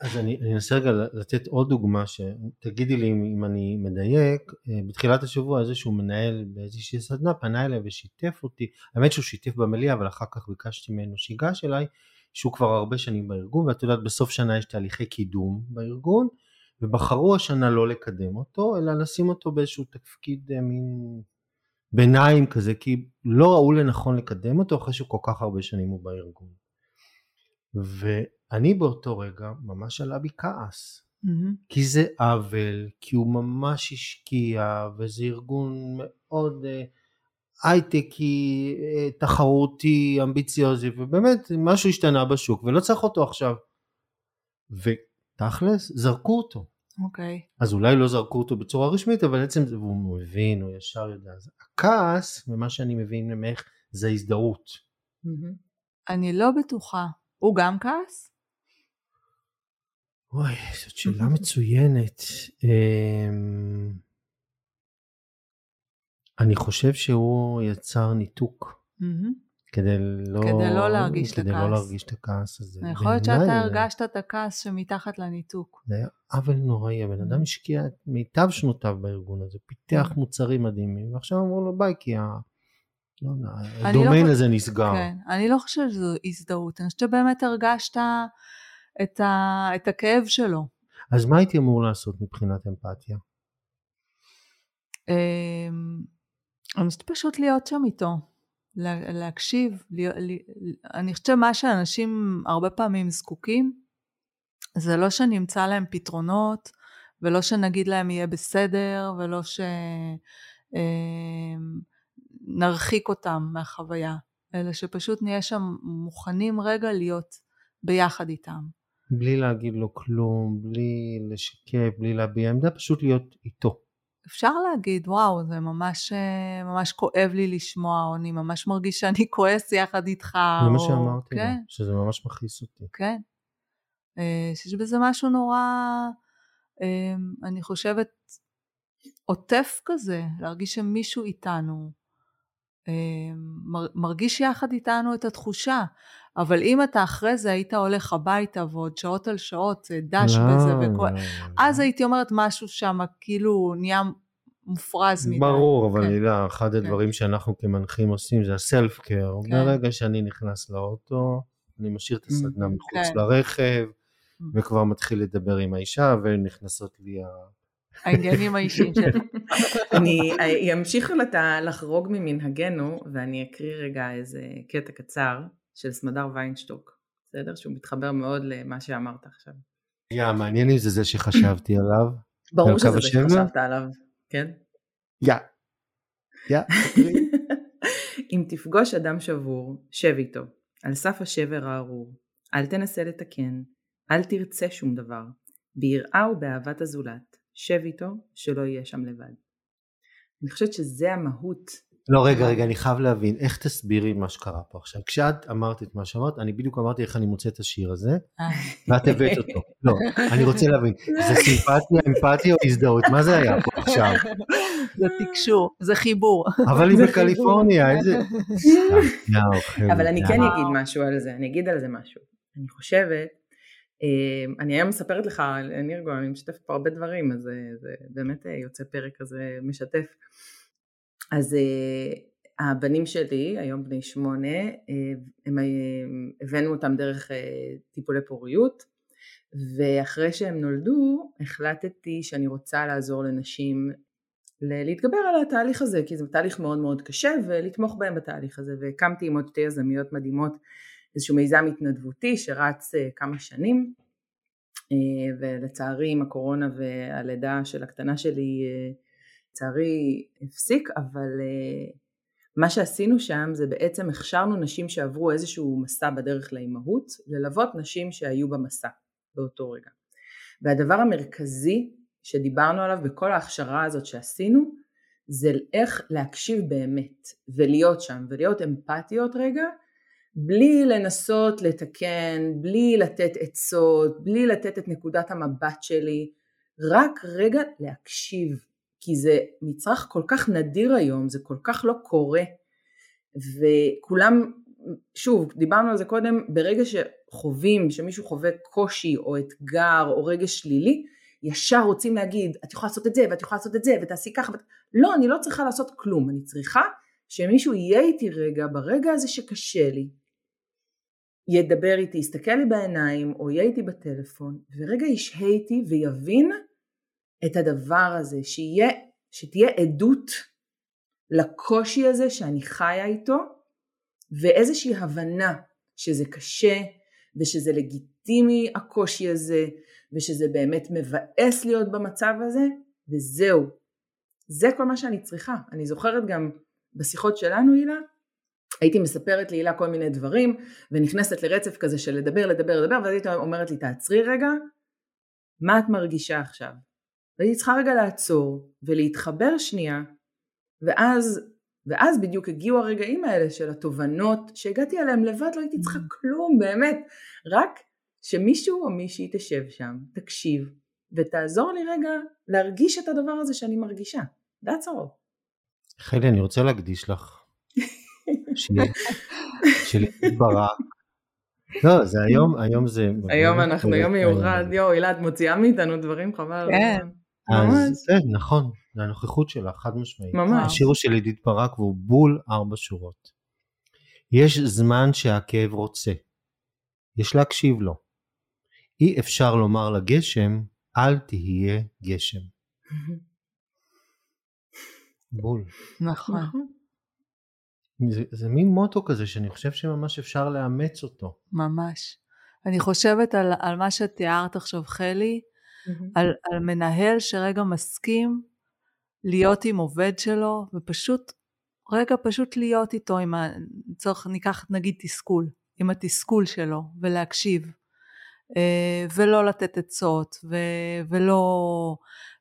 אז 0.00 0.16
אני, 0.16 0.38
אני 0.40 0.54
אנסה 0.54 0.75
רגע 0.75 0.90
לתת 1.12 1.46
עוד 1.46 1.68
דוגמה 1.68 2.04
שתגידי 2.06 2.96
לי 2.96 3.12
אם, 3.12 3.25
אם 3.25 3.44
אני 3.44 3.76
מדייק 3.76 4.52
אה, 4.68 4.80
בתחילת 4.88 5.22
השבוע 5.22 5.60
איזשהו 5.60 5.92
מנהל 5.92 6.44
באיזושהי 6.48 7.00
סדנה 7.00 7.34
פנה 7.34 7.64
אליי 7.64 7.80
ושיתף 7.84 8.40
אותי 8.42 8.66
האמת 8.94 9.12
שהוא 9.12 9.22
שיתף 9.22 9.56
במליאה 9.56 9.94
אבל 9.94 10.06
אחר 10.06 10.25
כך 10.32 10.48
ביקשתי 10.48 10.92
ממנו 10.92 11.18
שיגש 11.18 11.64
אליי 11.64 11.86
שהוא 12.32 12.52
כבר 12.52 12.66
הרבה 12.66 12.98
שנים 12.98 13.28
בארגון 13.28 13.68
ואת 13.68 13.82
יודעת 13.82 14.02
בסוף 14.02 14.30
שנה 14.30 14.58
יש 14.58 14.64
תהליכי 14.64 15.06
קידום 15.06 15.62
בארגון 15.68 16.28
ובחרו 16.80 17.34
השנה 17.34 17.70
לא 17.70 17.88
לקדם 17.88 18.36
אותו 18.36 18.76
אלא 18.76 18.92
לשים 18.98 19.28
אותו 19.28 19.52
באיזשהו 19.52 19.84
תפקיד 19.84 20.52
אה, 20.52 20.60
מין 20.60 21.22
ביניים 21.92 22.46
כזה, 22.46 22.74
כי 22.74 23.08
לא 23.24 23.52
ראו 23.52 23.72
לנכון 23.72 24.16
לקדם 24.16 24.58
אותו 24.58 24.76
אחרי 24.76 24.94
שכל 24.94 25.18
כך 25.26 25.42
הרבה 25.42 25.62
שנים 25.62 25.88
הוא 25.88 26.04
בארגון. 26.04 26.48
ואני 27.74 28.74
באותו 28.74 29.18
רגע 29.18 29.52
ממש 29.62 30.00
עלה 30.00 30.18
בי 30.18 30.28
כעס. 30.38 31.02
Mm-hmm. 31.24 31.56
כי 31.68 31.84
זה 31.84 32.06
עוול, 32.18 32.88
כי 33.00 33.16
הוא 33.16 33.34
ממש 33.34 33.92
השקיע, 33.92 34.88
וזה 34.98 35.24
ארגון 35.24 35.96
מאוד 35.98 36.64
uh, 36.64 37.68
הייטקי, 37.68 38.76
uh, 38.78 39.20
תחרותי, 39.20 40.18
אמביציוזי, 40.22 40.88
ובאמת 40.88 41.52
משהו 41.58 41.88
השתנה 41.88 42.24
בשוק, 42.24 42.64
ולא 42.64 42.80
צריך 42.80 43.02
אותו 43.02 43.22
עכשיו. 43.22 43.54
ותכלס, 44.70 45.92
זרקו 45.94 46.38
אותו. 46.38 46.66
אוקיי. 47.04 47.40
Okay. 47.44 47.56
אז 47.60 47.72
אולי 47.72 47.96
לא 47.96 48.08
זרקו 48.08 48.38
אותו 48.38 48.56
בצורה 48.56 48.88
רשמית, 48.88 49.24
אבל 49.24 49.44
עצם 49.44 49.66
זה, 49.66 49.78
והוא 49.78 50.18
מבין, 50.18 50.62
הוא 50.62 50.76
ישר 50.76 51.08
יודע. 51.10 51.30
אז 51.36 51.50
הכעס, 51.60 52.48
ממה 52.48 52.70
שאני 52.70 52.94
מבין 52.94 53.32
ממך, 53.32 53.62
זה 53.90 54.08
הזדהות. 54.08 54.70
אני 56.08 56.32
לא 56.32 56.50
בטוחה. 56.50 57.06
הוא 57.38 57.56
גם 57.56 57.78
כעס? 57.78 58.32
אוי, 60.32 60.54
זאת 60.84 60.96
שאלה 60.96 61.24
מצוינת. 61.34 62.22
אמ, 62.64 63.92
אני 66.40 66.56
חושב 66.56 66.92
שהוא 66.92 67.62
יצר 67.62 68.12
ניתוק. 68.14 68.82
כדי 69.76 69.99
לא, 70.26 70.40
כדי 70.42 70.75
לא 70.75 70.88
להרגיש 70.88 71.33
כדי 71.33 71.40
את 71.40 71.47
הכעס. 71.47 71.62
לא 71.62 71.71
להרגיש 71.71 72.02
את 72.02 72.12
הכעס 72.12 72.61
הזה. 72.61 72.80
יכול 72.92 73.11
להיות 73.11 73.25
שאתה 73.25 73.61
הרגשת 73.61 74.02
את 74.02 74.16
הכעס 74.16 74.59
שמתחת 74.62 75.18
לניתוק. 75.18 75.83
זה 75.87 75.95
היה 75.95 76.09
עוול 76.33 76.56
נוראי, 76.56 77.04
הבן 77.04 77.21
אדם 77.21 77.42
השקיע 77.42 77.87
את 77.87 77.92
מיטב 78.06 78.50
שנותיו 78.50 78.97
בארגון 79.00 79.42
הזה, 79.42 79.59
פיתח 79.66 80.12
מוצרים 80.16 80.62
מדהימים, 80.62 81.14
ועכשיו 81.14 81.38
אמרו 81.38 81.64
לו 81.64 81.78
ביי 81.78 81.95
כי 82.00 82.16
ה... 82.16 82.26
לא 83.23 83.30
יודע, 83.30 83.49
לא 83.83 83.88
הדומיין 83.88 84.26
חוש- 84.26 84.33
הזה 84.33 84.49
נסגר. 84.49 84.92
כן, 84.95 85.16
אני 85.28 85.49
לא 85.49 85.59
חושבת 85.59 85.90
שזו 85.90 86.14
הזדהות, 86.25 86.80
אני 86.80 86.87
חושבת 86.88 87.00
שבאמת 87.00 87.42
הרגשת 87.42 87.97
את, 89.02 89.21
ה, 89.21 89.68
את 89.75 89.88
הכאב 89.88 90.23
שלו. 90.26 90.68
אז 91.12 91.25
מה 91.25 91.38
הייתי 91.38 91.59
אמור 91.59 91.83
לעשות 91.83 92.21
מבחינת 92.21 92.66
אמפתיה? 92.66 93.16
אמ, 95.09 96.02
אני 96.76 96.88
חושבת 96.88 97.02
פשוט 97.11 97.38
להיות 97.38 97.66
שם 97.66 97.83
איתו, 97.87 98.18
להקשיב. 98.76 99.83
להיות- 99.90 100.16
ל- 100.18 100.73
אני 100.95 101.12
חושבת 101.12 101.26
שמה 101.26 101.54
שאנשים 101.54 102.42
הרבה 102.47 102.71
פעמים 102.71 103.11
זקוקים, 103.11 103.73
זה 104.78 104.97
לא 104.97 105.11
שנמצא 105.11 105.66
להם 105.66 105.85
פתרונות, 105.90 106.71
ולא 107.23 107.42
שנגיד 107.42 107.88
להם 107.88 108.11
יהיה 108.11 108.26
בסדר, 108.26 109.12
ולא 109.18 109.40
שנרחיק 112.47 113.09
אותם 113.09 113.49
מהחוויה, 113.52 114.16
אלא 114.54 114.73
שפשוט 114.73 115.23
נהיה 115.23 115.42
שם 115.42 115.76
מוכנים 115.83 116.61
רגע 116.61 116.92
להיות 116.92 117.35
ביחד 117.83 118.28
איתם. 118.28 118.61
בלי 119.11 119.37
להגיד 119.37 119.75
לו 119.75 119.95
כלום, 119.95 120.59
בלי 120.62 121.18
לשקף, 121.30 121.99
בלי 121.99 122.14
להביע 122.14 122.50
עמדה, 122.50 122.71
פשוט 122.71 123.02
להיות 123.02 123.35
איתו. 123.45 123.78
אפשר 124.26 124.52
להגיד, 124.71 125.09
וואו, 125.09 125.45
זה 125.45 125.61
ממש, 125.61 126.12
אה, 126.12 126.64
ממש 126.64 126.92
כואב 126.92 127.30
לי 127.35 127.49
לשמוע, 127.49 128.04
או 128.04 128.16
אני 128.16 128.33
ממש 128.33 128.66
מרגיש 128.66 129.00
שאני 129.00 129.26
כועס 129.35 129.73
יחד 129.73 130.06
איתך. 130.06 130.38
זה 130.64 130.71
מה 130.71 130.78
או- 130.78 130.87
שאמרתי 130.88 131.35
לו, 131.35 131.40
כן, 131.40 131.56
שזה 131.68 131.92
ממש 131.95 132.26
מכעיס 132.26 132.62
אותי. 132.62 132.85
כן. 132.92 133.21
אה, 134.18 134.52
שיש 134.54 134.75
בזה 134.75 134.97
משהו 135.00 135.28
נורא, 135.30 135.59
אה, 136.83 137.14
אני 137.49 137.62
חושבת, 137.62 138.09
עוטף 139.25 139.80
כזה, 139.85 140.23
להרגיש 140.40 140.75
שמישהו 140.75 141.25
איתנו, 141.25 141.90
מרגיש 143.94 144.40
יחד 144.40 144.72
איתנו 144.72 145.14
את 145.14 145.24
התחושה. 145.24 145.84
אבל 146.36 146.62
אם 146.62 146.82
אתה 146.82 147.04
אחרי 147.04 147.38
זה 147.38 147.50
היית 147.50 147.74
הולך 147.74 148.12
הביתה 148.12 148.64
ועוד 148.70 148.96
שעות 148.96 149.28
על 149.28 149.36
שעות 149.36 149.88
אה, 149.90 149.98
דש 150.02 150.36
לא, 150.36 150.44
בזה, 150.46 150.76
וכל... 150.78 151.10
לא, 151.10 151.18
אז 151.58 151.78
לא. 151.78 151.84
הייתי 151.84 152.04
אומרת 152.04 152.28
משהו 152.30 152.68
שם 152.68 152.98
כאילו 153.20 153.74
נהיה 153.78 154.02
מופרז 154.66 155.26
מדי. 155.26 155.38
ברור, 155.38 155.92
אבל 155.92 156.02
כן. 156.02 156.08
הילה, 156.08 156.46
אחד 156.46 156.74
הדברים 156.74 157.12
שאנחנו 157.12 157.58
כמנחים 157.58 158.08
עושים 158.08 158.44
זה 158.44 158.54
הסלף 158.54 158.98
קר. 158.98 159.34
כן. 159.44 159.50
ברגע 159.50 159.92
שאני 159.92 160.22
נכנס 160.22 160.70
לאוטו, 160.70 161.42
אני 161.80 161.90
משאיר 161.90 162.18
את 162.18 162.26
הסדנה. 162.26 162.68
מחוץ 162.68 163.08
כן. 163.12 163.18
לרכב, 163.18 163.86
וכבר 164.54 164.84
מתחיל 164.84 165.22
לדבר 165.22 165.56
עם 165.56 165.74
האישה, 165.74 166.16
ונכנסות 166.22 166.96
לי 167.00 167.22
ה... 167.22 167.26
העניינים 168.04 168.54
האישיים 168.56 168.94
שלך. 168.94 169.16
אני 169.92 170.72
אמשיך 170.72 171.10
לת- 171.10 171.34
לחרוג 171.62 172.08
ממנהגנו 172.10 173.00
ואני 173.14 173.42
אקריא 173.50 173.74
רגע 173.74 174.12
איזה 174.12 174.42
קטע 174.68 174.92
קצר 174.92 175.40
של 175.74 175.92
סמדר 175.92 176.28
ויינשטוק, 176.34 176.98
בסדר? 177.28 177.54
שהוא 177.54 177.72
מתחבר 177.74 178.12
מאוד 178.12 178.42
למה 178.44 178.80
שאמרת 178.80 179.26
עכשיו. 179.26 179.54
יא, 180.12 180.32
מעניין 180.38 180.70
אם 180.70 180.78
זה 180.78 180.90
זה 180.90 181.04
שחשבתי 181.04 181.76
עליו. 181.76 182.06
ברור 182.52 182.78
שזה 182.78 182.90
זה? 182.90 183.00
שחשבת 183.02 183.56
עליו, 183.56 183.82
כן? 184.30 184.50
יא. 185.22 185.34
יא. 186.50 186.58
אם 188.32 188.44
תפגוש 188.48 188.94
אדם 188.94 189.20
שבור, 189.20 189.86
שב 189.90 190.14
איתו, 190.18 190.40
על 190.84 190.94
סף 190.94 191.20
השבר 191.20 191.66
הארור. 191.66 192.14
אל 192.54 192.66
תנסה 192.66 193.04
לתקן, 193.04 193.62
אל 194.10 194.24
תרצה 194.24 194.70
שום 194.70 194.94
דבר. 194.94 195.22
ביראה 195.76 196.30
ובאהבת 196.32 196.80
הזולת, 196.80 197.35
שב 197.58 197.80
איתו, 197.84 198.06
שלא 198.34 198.62
יהיה 198.62 198.84
שם 198.84 199.04
לבד. 199.04 199.34
אני 200.42 200.50
חושבת 200.50 200.72
שזה 200.72 201.12
המהות. 201.12 201.70
לא, 202.08 202.26
רגע, 202.26 202.46
רגע, 202.46 202.64
אני 202.64 202.75
חייב 202.75 202.98
להבין, 202.98 203.36
איך 203.40 203.58
תסבירי 203.58 204.12
מה 204.12 204.28
שקרה 204.28 204.60
פה 204.70 204.78
עכשיו? 204.78 205.02
כשאת 205.06 205.50
אמרת 205.50 205.82
את 205.82 205.94
מה 205.94 206.04
שאמרת, 206.04 206.38
אני 206.38 206.52
בדיוק 206.52 206.78
אמרתי 206.78 207.02
איך 207.02 207.16
אני 207.16 207.26
מוצא 207.26 207.48
את 207.48 207.58
השיר 207.58 207.92
הזה, 207.92 208.10
אה, 208.40 208.46
ואת 208.88 209.08
הבאת 209.08 209.38
אותו. 209.38 209.60
לא, 209.82 209.94
אני 210.32 210.44
רוצה 210.44 210.66
להבין, 210.66 210.94
זה 211.28 211.34
סימפתיה, 211.34 212.00
אמפתיה 212.08 212.54
או 212.54 212.58
הזדהות? 212.64 213.04
מה 213.10 213.22
זה 213.22 213.36
היה 213.36 213.62
פה 213.62 213.80
עכשיו? 213.80 214.12
זה 214.96 215.06
תקשור, 215.18 215.76
זה 215.80 215.94
חיבור. 215.94 216.44
אבל 216.68 216.90
היא 216.90 216.98
בקליפורניה. 216.98 217.96
איזה... 217.96 218.18
אוכל. 219.56 219.90
אבל 219.90 220.06
אני. 220.06 220.20
כן. 220.28 220.42
אגיד 220.42 220.66
משהו 220.72 221.02
על 221.02 221.18
זה, 221.18 221.34
אני 221.34 221.46
אגיד 221.46 221.68
על 221.68 221.80
זה 221.80 221.88
משהו. 221.88 222.20
אני 222.58 222.68
חושבת, 222.68 223.28
אני 224.60 224.74
היום 224.74 224.88
מספרת 224.88 225.26
לך, 225.26 225.42
נירגו, 225.84 226.12
אני 226.12 226.28
משתפת 226.28 226.60
פה 226.66 226.72
הרבה 226.72 226.90
דברים, 226.90 227.32
אז 227.32 227.40
זה, 227.40 227.70
זה 227.76 227.94
באמת 228.10 228.46
אה, 228.46 228.52
יוצא 228.52 228.84
פרק 228.84 229.12
כזה 229.16 229.58
משתף. 229.62 230.06
אז 231.32 231.54
אה, 231.54 232.12
הבנים 232.58 233.06
שלי, 233.06 233.58
היום 233.58 233.84
בני 233.84 234.02
שמונה, 234.02 234.58
אה, 234.68 235.12
הם, 235.46 235.58
אה, 235.58 235.64
הבאנו 236.40 236.70
אותם 236.70 236.96
דרך 236.96 237.30
אה, 237.30 237.74
טיפולי 237.94 238.20
פוריות, 238.26 238.82
ואחרי 239.76 240.32
שהם 240.32 240.60
נולדו, 240.60 241.32
החלטתי 241.40 242.22
שאני 242.22 242.46
רוצה 242.46 242.86
לעזור 242.86 243.24
לנשים 243.24 243.92
להתגבר 244.60 245.16
על 245.16 245.42
התהליך 245.42 245.82
הזה, 245.82 246.02
כי 246.06 246.16
זה 246.16 246.26
תהליך 246.26 246.60
מאוד 246.60 246.78
מאוד 246.78 247.02
קשה, 247.02 247.30
ולתמוך 247.48 247.96
בהם 247.98 248.14
בתהליך 248.14 248.58
הזה, 248.58 248.74
והקמתי 248.80 249.26
עם 249.26 249.36
עוד 249.36 249.48
שתי 249.48 249.60
יזמיות 249.60 250.12
מדהימות 250.12 250.56
איזשהו 251.16 251.37
מיזם 251.37 251.66
התנדבותי 251.66 252.37
שרץ 252.37 252.94
אה, 252.94 253.08
כמה 253.16 253.38
שנים, 253.38 253.94
אה, 254.92 255.37
ולצערי 255.40 256.11
עם 256.11 256.23
הקורונה 256.23 256.68
והלידה 256.76 257.64
של 257.64 257.82
הקטנה 257.82 258.16
שלי, 258.16 258.64
אה, 258.66 258.92
לצערי 259.50 260.26
הפסיק, 260.42 260.88
אבל 260.96 261.28
מה 262.56 262.70
שעשינו 262.70 263.18
שם 263.18 263.50
זה 263.52 263.66
בעצם 263.66 264.08
הכשרנו 264.11 264.56
נשים 264.56 264.88
שעברו 264.88 265.30
איזשהו 265.30 265.80
מסע 265.82 266.11
בדרך 266.11 266.52
לאימהות, 266.52 267.06
ללוות 267.26 267.75
נשים 267.75 268.12
שהיו 268.12 268.49
במסע 268.49 268.88
באותו 269.35 269.70
רגע. 269.70 269.90
והדבר 270.62 270.94
המרכזי 270.94 271.94
שדיברנו 272.23 272.82
עליו 272.82 272.99
בכל 273.04 273.32
ההכשרה 273.32 273.85
הזאת 273.85 274.06
שעשינו, 274.06 274.75
זה 275.28 275.52
איך 275.73 276.06
להקשיב 276.11 276.64
באמת 276.68 277.28
ולהיות 277.49 278.00
שם 278.00 278.26
ולהיות 278.28 278.62
אמפתיות 278.62 279.37
רגע, 279.37 279.64
בלי 280.38 280.84
לנסות 280.84 281.62
לתקן, 281.62 282.52
בלי 282.60 282.96
לתת 282.96 283.30
עצות, 283.40 284.24
בלי 284.24 284.46
לתת 284.46 284.78
את 284.78 284.88
נקודת 284.88 285.30
המבט 285.30 285.82
שלי, 285.82 286.30
רק 286.90 287.24
רגע 287.24 287.62
להקשיב, 287.80 288.48
כי 289.00 289.16
זה 289.16 289.38
מצרך 289.62 290.06
כל 290.10 290.22
כך 290.28 290.48
נדיר 290.48 290.94
היום, 290.94 291.28
זה 291.28 291.38
כל 291.42 291.56
כך 291.64 291.84
לא 291.84 291.94
קורה, 292.02 292.42
וכולם, 293.36 294.52
שוב, 295.14 295.52
דיברנו 295.52 295.90
על 295.90 295.96
זה 295.96 296.04
קודם, 296.04 296.40
ברגע 296.48 296.82
שחווים, 296.84 297.90
שמישהו 297.90 298.24
חווה 298.24 298.50
קושי 298.70 299.16
או 299.16 299.36
אתגר 299.36 300.04
או 300.06 300.24
רגש 300.24 300.58
שלילי, 300.58 301.04
ישר 301.42 301.82
רוצים 301.82 302.14
להגיד, 302.14 302.56
את 302.64 302.72
יכולה 302.72 302.88
לעשות 302.88 303.06
את 303.06 303.14
זה 303.14 303.26
ואת 303.30 303.42
יכולה 303.42 303.58
לעשות 303.58 303.76
את 303.76 303.84
זה 303.84 303.96
ותעשי 304.02 304.32
ככה, 304.32 304.52
ות... 304.52 304.60
לא, 304.94 305.14
אני 305.14 305.28
לא 305.28 305.36
צריכה 305.40 305.64
לעשות 305.64 305.90
כלום, 305.96 306.30
אני 306.30 306.42
צריכה 306.42 306.82
שמישהו 307.28 307.74
יהיה 307.74 308.00
איתי 308.00 308.30
רגע, 308.30 308.66
ברגע 308.72 309.12
הזה 309.12 309.28
שקשה 309.28 309.90
לי, 309.90 310.08
ידבר 311.48 311.94
איתי, 311.98 312.18
יסתכל 312.18 312.54
לי 312.54 312.64
בעיניים 312.64 313.34
או 313.38 313.50
יהיה 313.50 313.62
איתי 313.62 313.82
בטלפון, 313.82 314.58
ורגע 314.76 315.06
ישהה 315.06 315.46
איתי 315.46 315.84
ויבין 315.88 316.50
את 317.46 317.56
הדבר 317.56 318.16
הזה, 318.20 318.36
שיהיה, 318.42 318.88
שתהיה 319.30 319.68
עדות 319.68 320.30
לקושי 321.30 322.06
הזה 322.06 322.30
שאני 322.30 322.62
חיה 322.62 323.06
איתו, 323.06 323.36
ואיזושהי 324.42 324.94
הבנה 324.94 325.54
שזה 325.96 326.24
קשה, 326.24 326.76
ושזה 327.40 327.72
לגיטימי 327.72 328.72
הקושי 328.74 329.28
הזה, 329.28 329.66
ושזה 330.12 330.44
באמת 330.52 330.88
מבאס 330.90 331.64
להיות 331.64 331.90
במצב 331.92 332.34
הזה, 332.46 332.66
וזהו. 333.08 333.62
זה 334.48 334.68
כל 334.76 334.84
מה 334.84 334.96
שאני 334.96 335.22
צריכה. 335.22 335.54
אני 335.72 335.86
זוכרת 335.86 336.22
גם 336.28 336.50
בשיחות 336.94 337.36
שלנו, 337.36 337.74
הילה, 337.74 337.96
הייתי 338.80 338.99
מספרת 338.99 339.50
להילה 339.50 339.73
כל 339.73 339.87
מיני 339.87 340.11
דברים, 340.11 340.56
ונכנסת 340.90 341.42
לרצף 341.42 341.76
כזה 341.76 341.99
של 341.99 342.14
לדבר, 342.14 342.47
לדבר, 342.47 342.80
לדבר, 342.80 342.99
ואז 343.04 343.12
הייתי 343.12 343.28
אומרת 343.28 343.71
לי, 343.71 343.76
תעצרי 343.76 344.23
רגע, 344.23 344.49
מה 345.61 345.78
את 345.78 345.85
מרגישה 345.88 346.40
עכשיו? 346.40 346.73
והייתי 347.38 347.56
צריכה 347.56 347.75
רגע 347.78 347.95
לעצור, 347.95 348.71
ולהתחבר 348.83 349.59
שנייה, 349.59 350.02
ואז, 350.83 351.40
ואז 351.87 352.21
בדיוק 352.21 352.49
הגיעו 352.49 352.78
הרגעים 352.78 353.25
האלה 353.25 353.50
של 353.50 353.71
התובנות, 353.71 354.50
שהגעתי 354.54 354.99
אליהם 354.99 355.25
לבד, 355.25 355.50
לא 355.56 355.61
הייתי 355.61 355.80
צריכה 355.80 355.99
כלום, 356.09 356.59
באמת, 356.59 356.99
רק 357.52 357.78
שמישהו 358.23 358.85
או 358.85 358.90
מישהי 358.90 359.30
תשב 359.33 359.62
שם, 359.68 359.97
תקשיב, 360.14 360.71
ותעזור 361.12 361.73
לי 361.73 361.85
רגע 361.85 362.11
להרגיש 362.49 362.99
את 362.99 363.09
הדבר 363.09 363.33
הזה 363.33 363.54
שאני 363.54 363.76
מרגישה. 363.76 364.21
That's 364.64 364.87
all. 364.87 365.09
חלי, 366.00 366.28
אני 366.28 366.40
רוצה 366.40 366.62
להקדיש 366.62 367.11
לך. 367.11 367.35
שלי 368.56 370.06
ברק. 370.38 370.78
לא, 371.84 372.04
זה 372.04 372.18
היום, 372.28 372.56
היום 372.56 372.86
זה... 372.86 373.10
היום 373.28 373.60
אנחנו 373.60 373.94
יום 373.94 374.12
מיוחד, 374.12 374.64
יואו, 374.72 374.90
הילה, 374.90 375.10
את 375.10 375.18
מוציאה 375.18 375.56
מאיתנו 375.56 375.96
דברים 375.96 376.36
חבל. 376.36 376.68
כן. 376.70 377.06
אז 377.54 378.04
כן, 378.08 378.18
נכון, 378.32 378.70
זה 378.94 379.02
הנוכחות 379.02 379.48
שלה, 379.48 379.72
חד 379.72 379.90
משמעית. 379.96 380.34
ממש. 380.34 380.66
השיר 380.66 380.86
הוא 380.86 380.94
של 380.94 381.12
עידית 381.12 381.40
ברק 381.44 381.78
והוא 381.78 381.96
בול 381.98 382.40
ארבע 382.50 382.76
שורות. 382.76 383.28
יש 384.32 384.58
זמן 384.58 385.12
שהכאב 385.12 385.72
רוצה, 385.72 386.12
יש 387.16 387.34
להקשיב 387.34 387.80
לו. 387.80 387.94
אי 389.00 389.20
אפשר 389.20 389.54
לומר 389.54 389.90
לגשם, 389.90 390.62
אל 390.96 391.18
תהיה 391.18 391.82
גשם. 392.02 392.38
בול. 395.42 395.64
נכון. 396.00 396.75
זה, 398.10 398.22
זה 398.30 398.48
מין 398.48 398.68
מוטו 398.68 399.04
כזה 399.04 399.26
שאני 399.26 399.50
חושב 399.50 399.72
שממש 399.72 400.18
אפשר 400.18 400.48
לאמץ 400.48 401.02
אותו. 401.02 401.38
ממש. 401.52 402.18
אני 402.66 402.80
חושבת 402.80 403.34
על, 403.34 403.52
על 403.58 403.76
מה 403.76 403.90
שתיארת 403.90 404.56
עכשיו 404.56 404.82
חלי, 404.84 405.40
על, 406.14 406.34
על 406.52 406.58
מנהל 406.58 407.18
שרגע 407.18 407.62
מסכים 407.62 408.42
להיות 409.24 409.64
עם 409.64 409.76
עובד 409.76 410.18
שלו 410.18 410.66
ופשוט 410.74 411.32
רגע 411.92 412.14
פשוט 412.22 412.56
להיות 412.56 412.94
איתו 412.94 413.18
עם 413.18 413.34
ה... 413.34 413.48
צריך 413.96 414.26
ניקח 414.26 414.64
נגיד 414.70 414.94
תסכול, 415.02 415.48
עם 415.78 415.90
התסכול 415.90 416.46
שלו 416.46 416.82
ולהקשיב 417.00 417.72
אה, 418.56 419.06
ולא 419.14 419.46
לתת 419.46 419.78
עצות 419.78 420.36
ו- 420.44 421.08
ולא, 421.10 421.96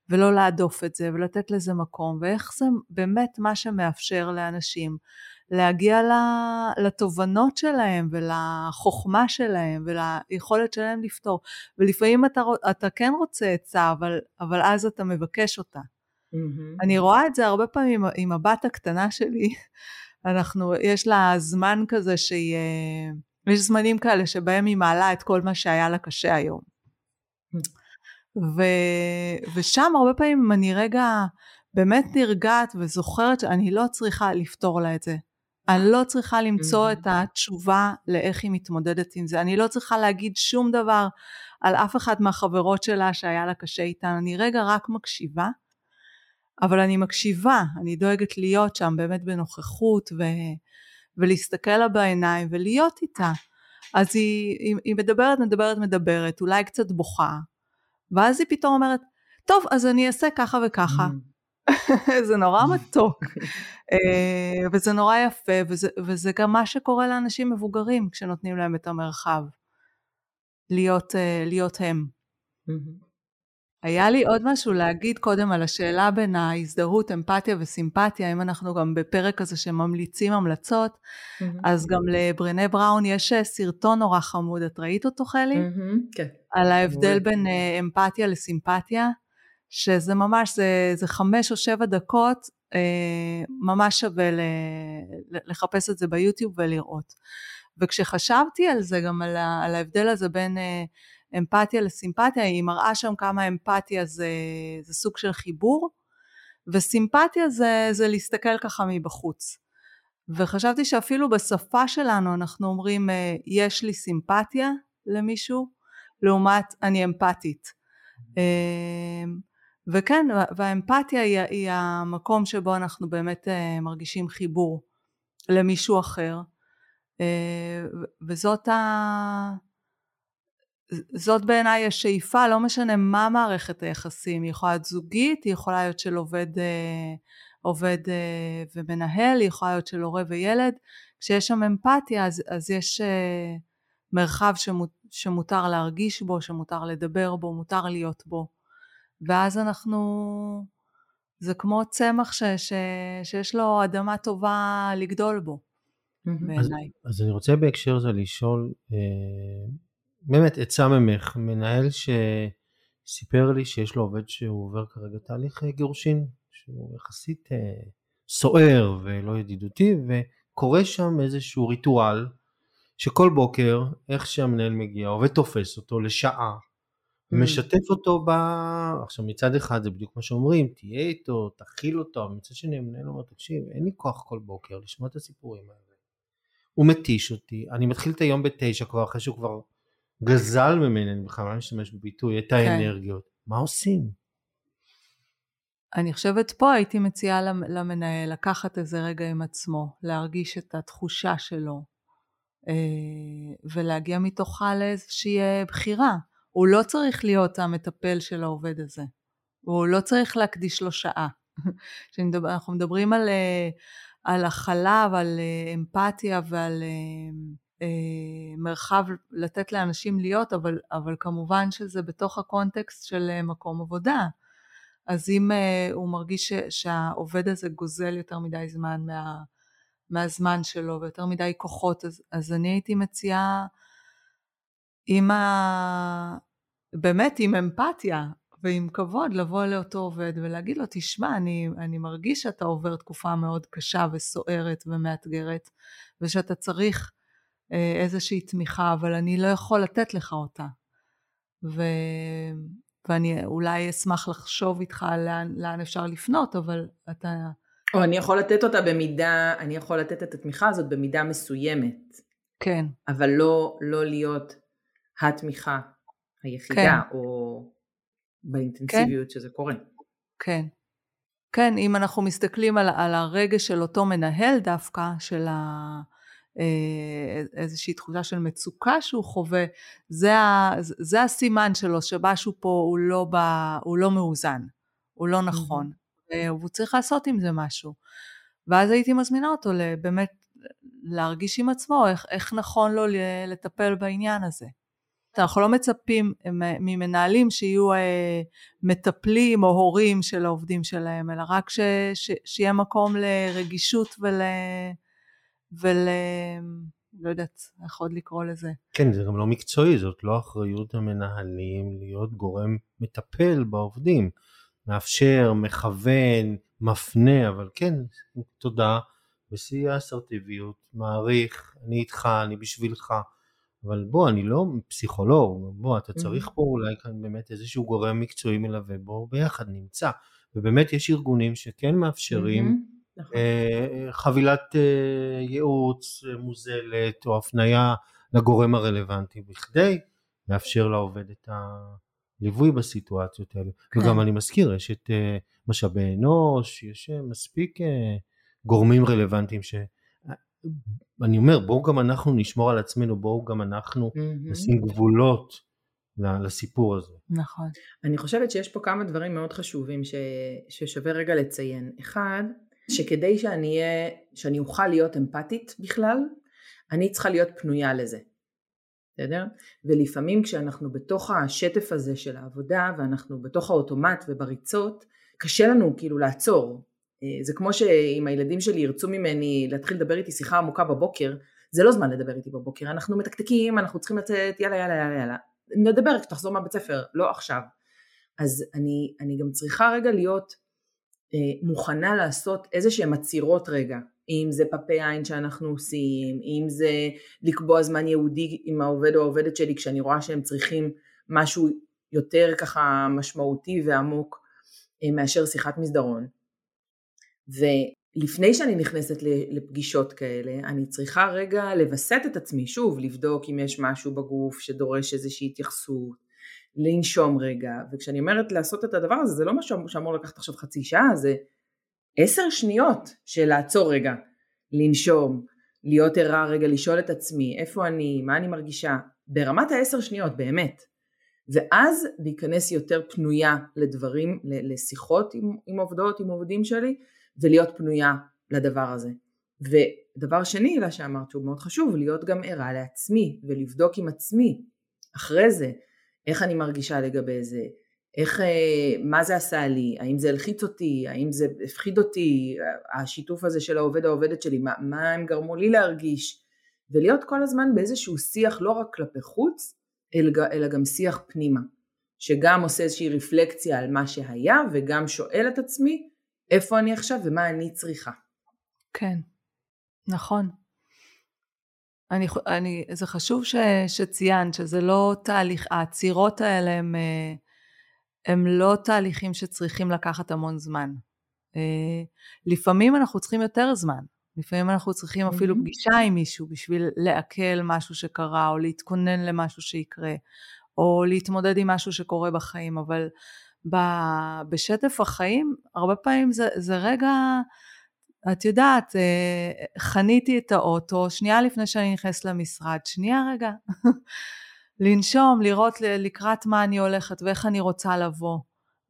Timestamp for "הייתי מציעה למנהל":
196.74-198.32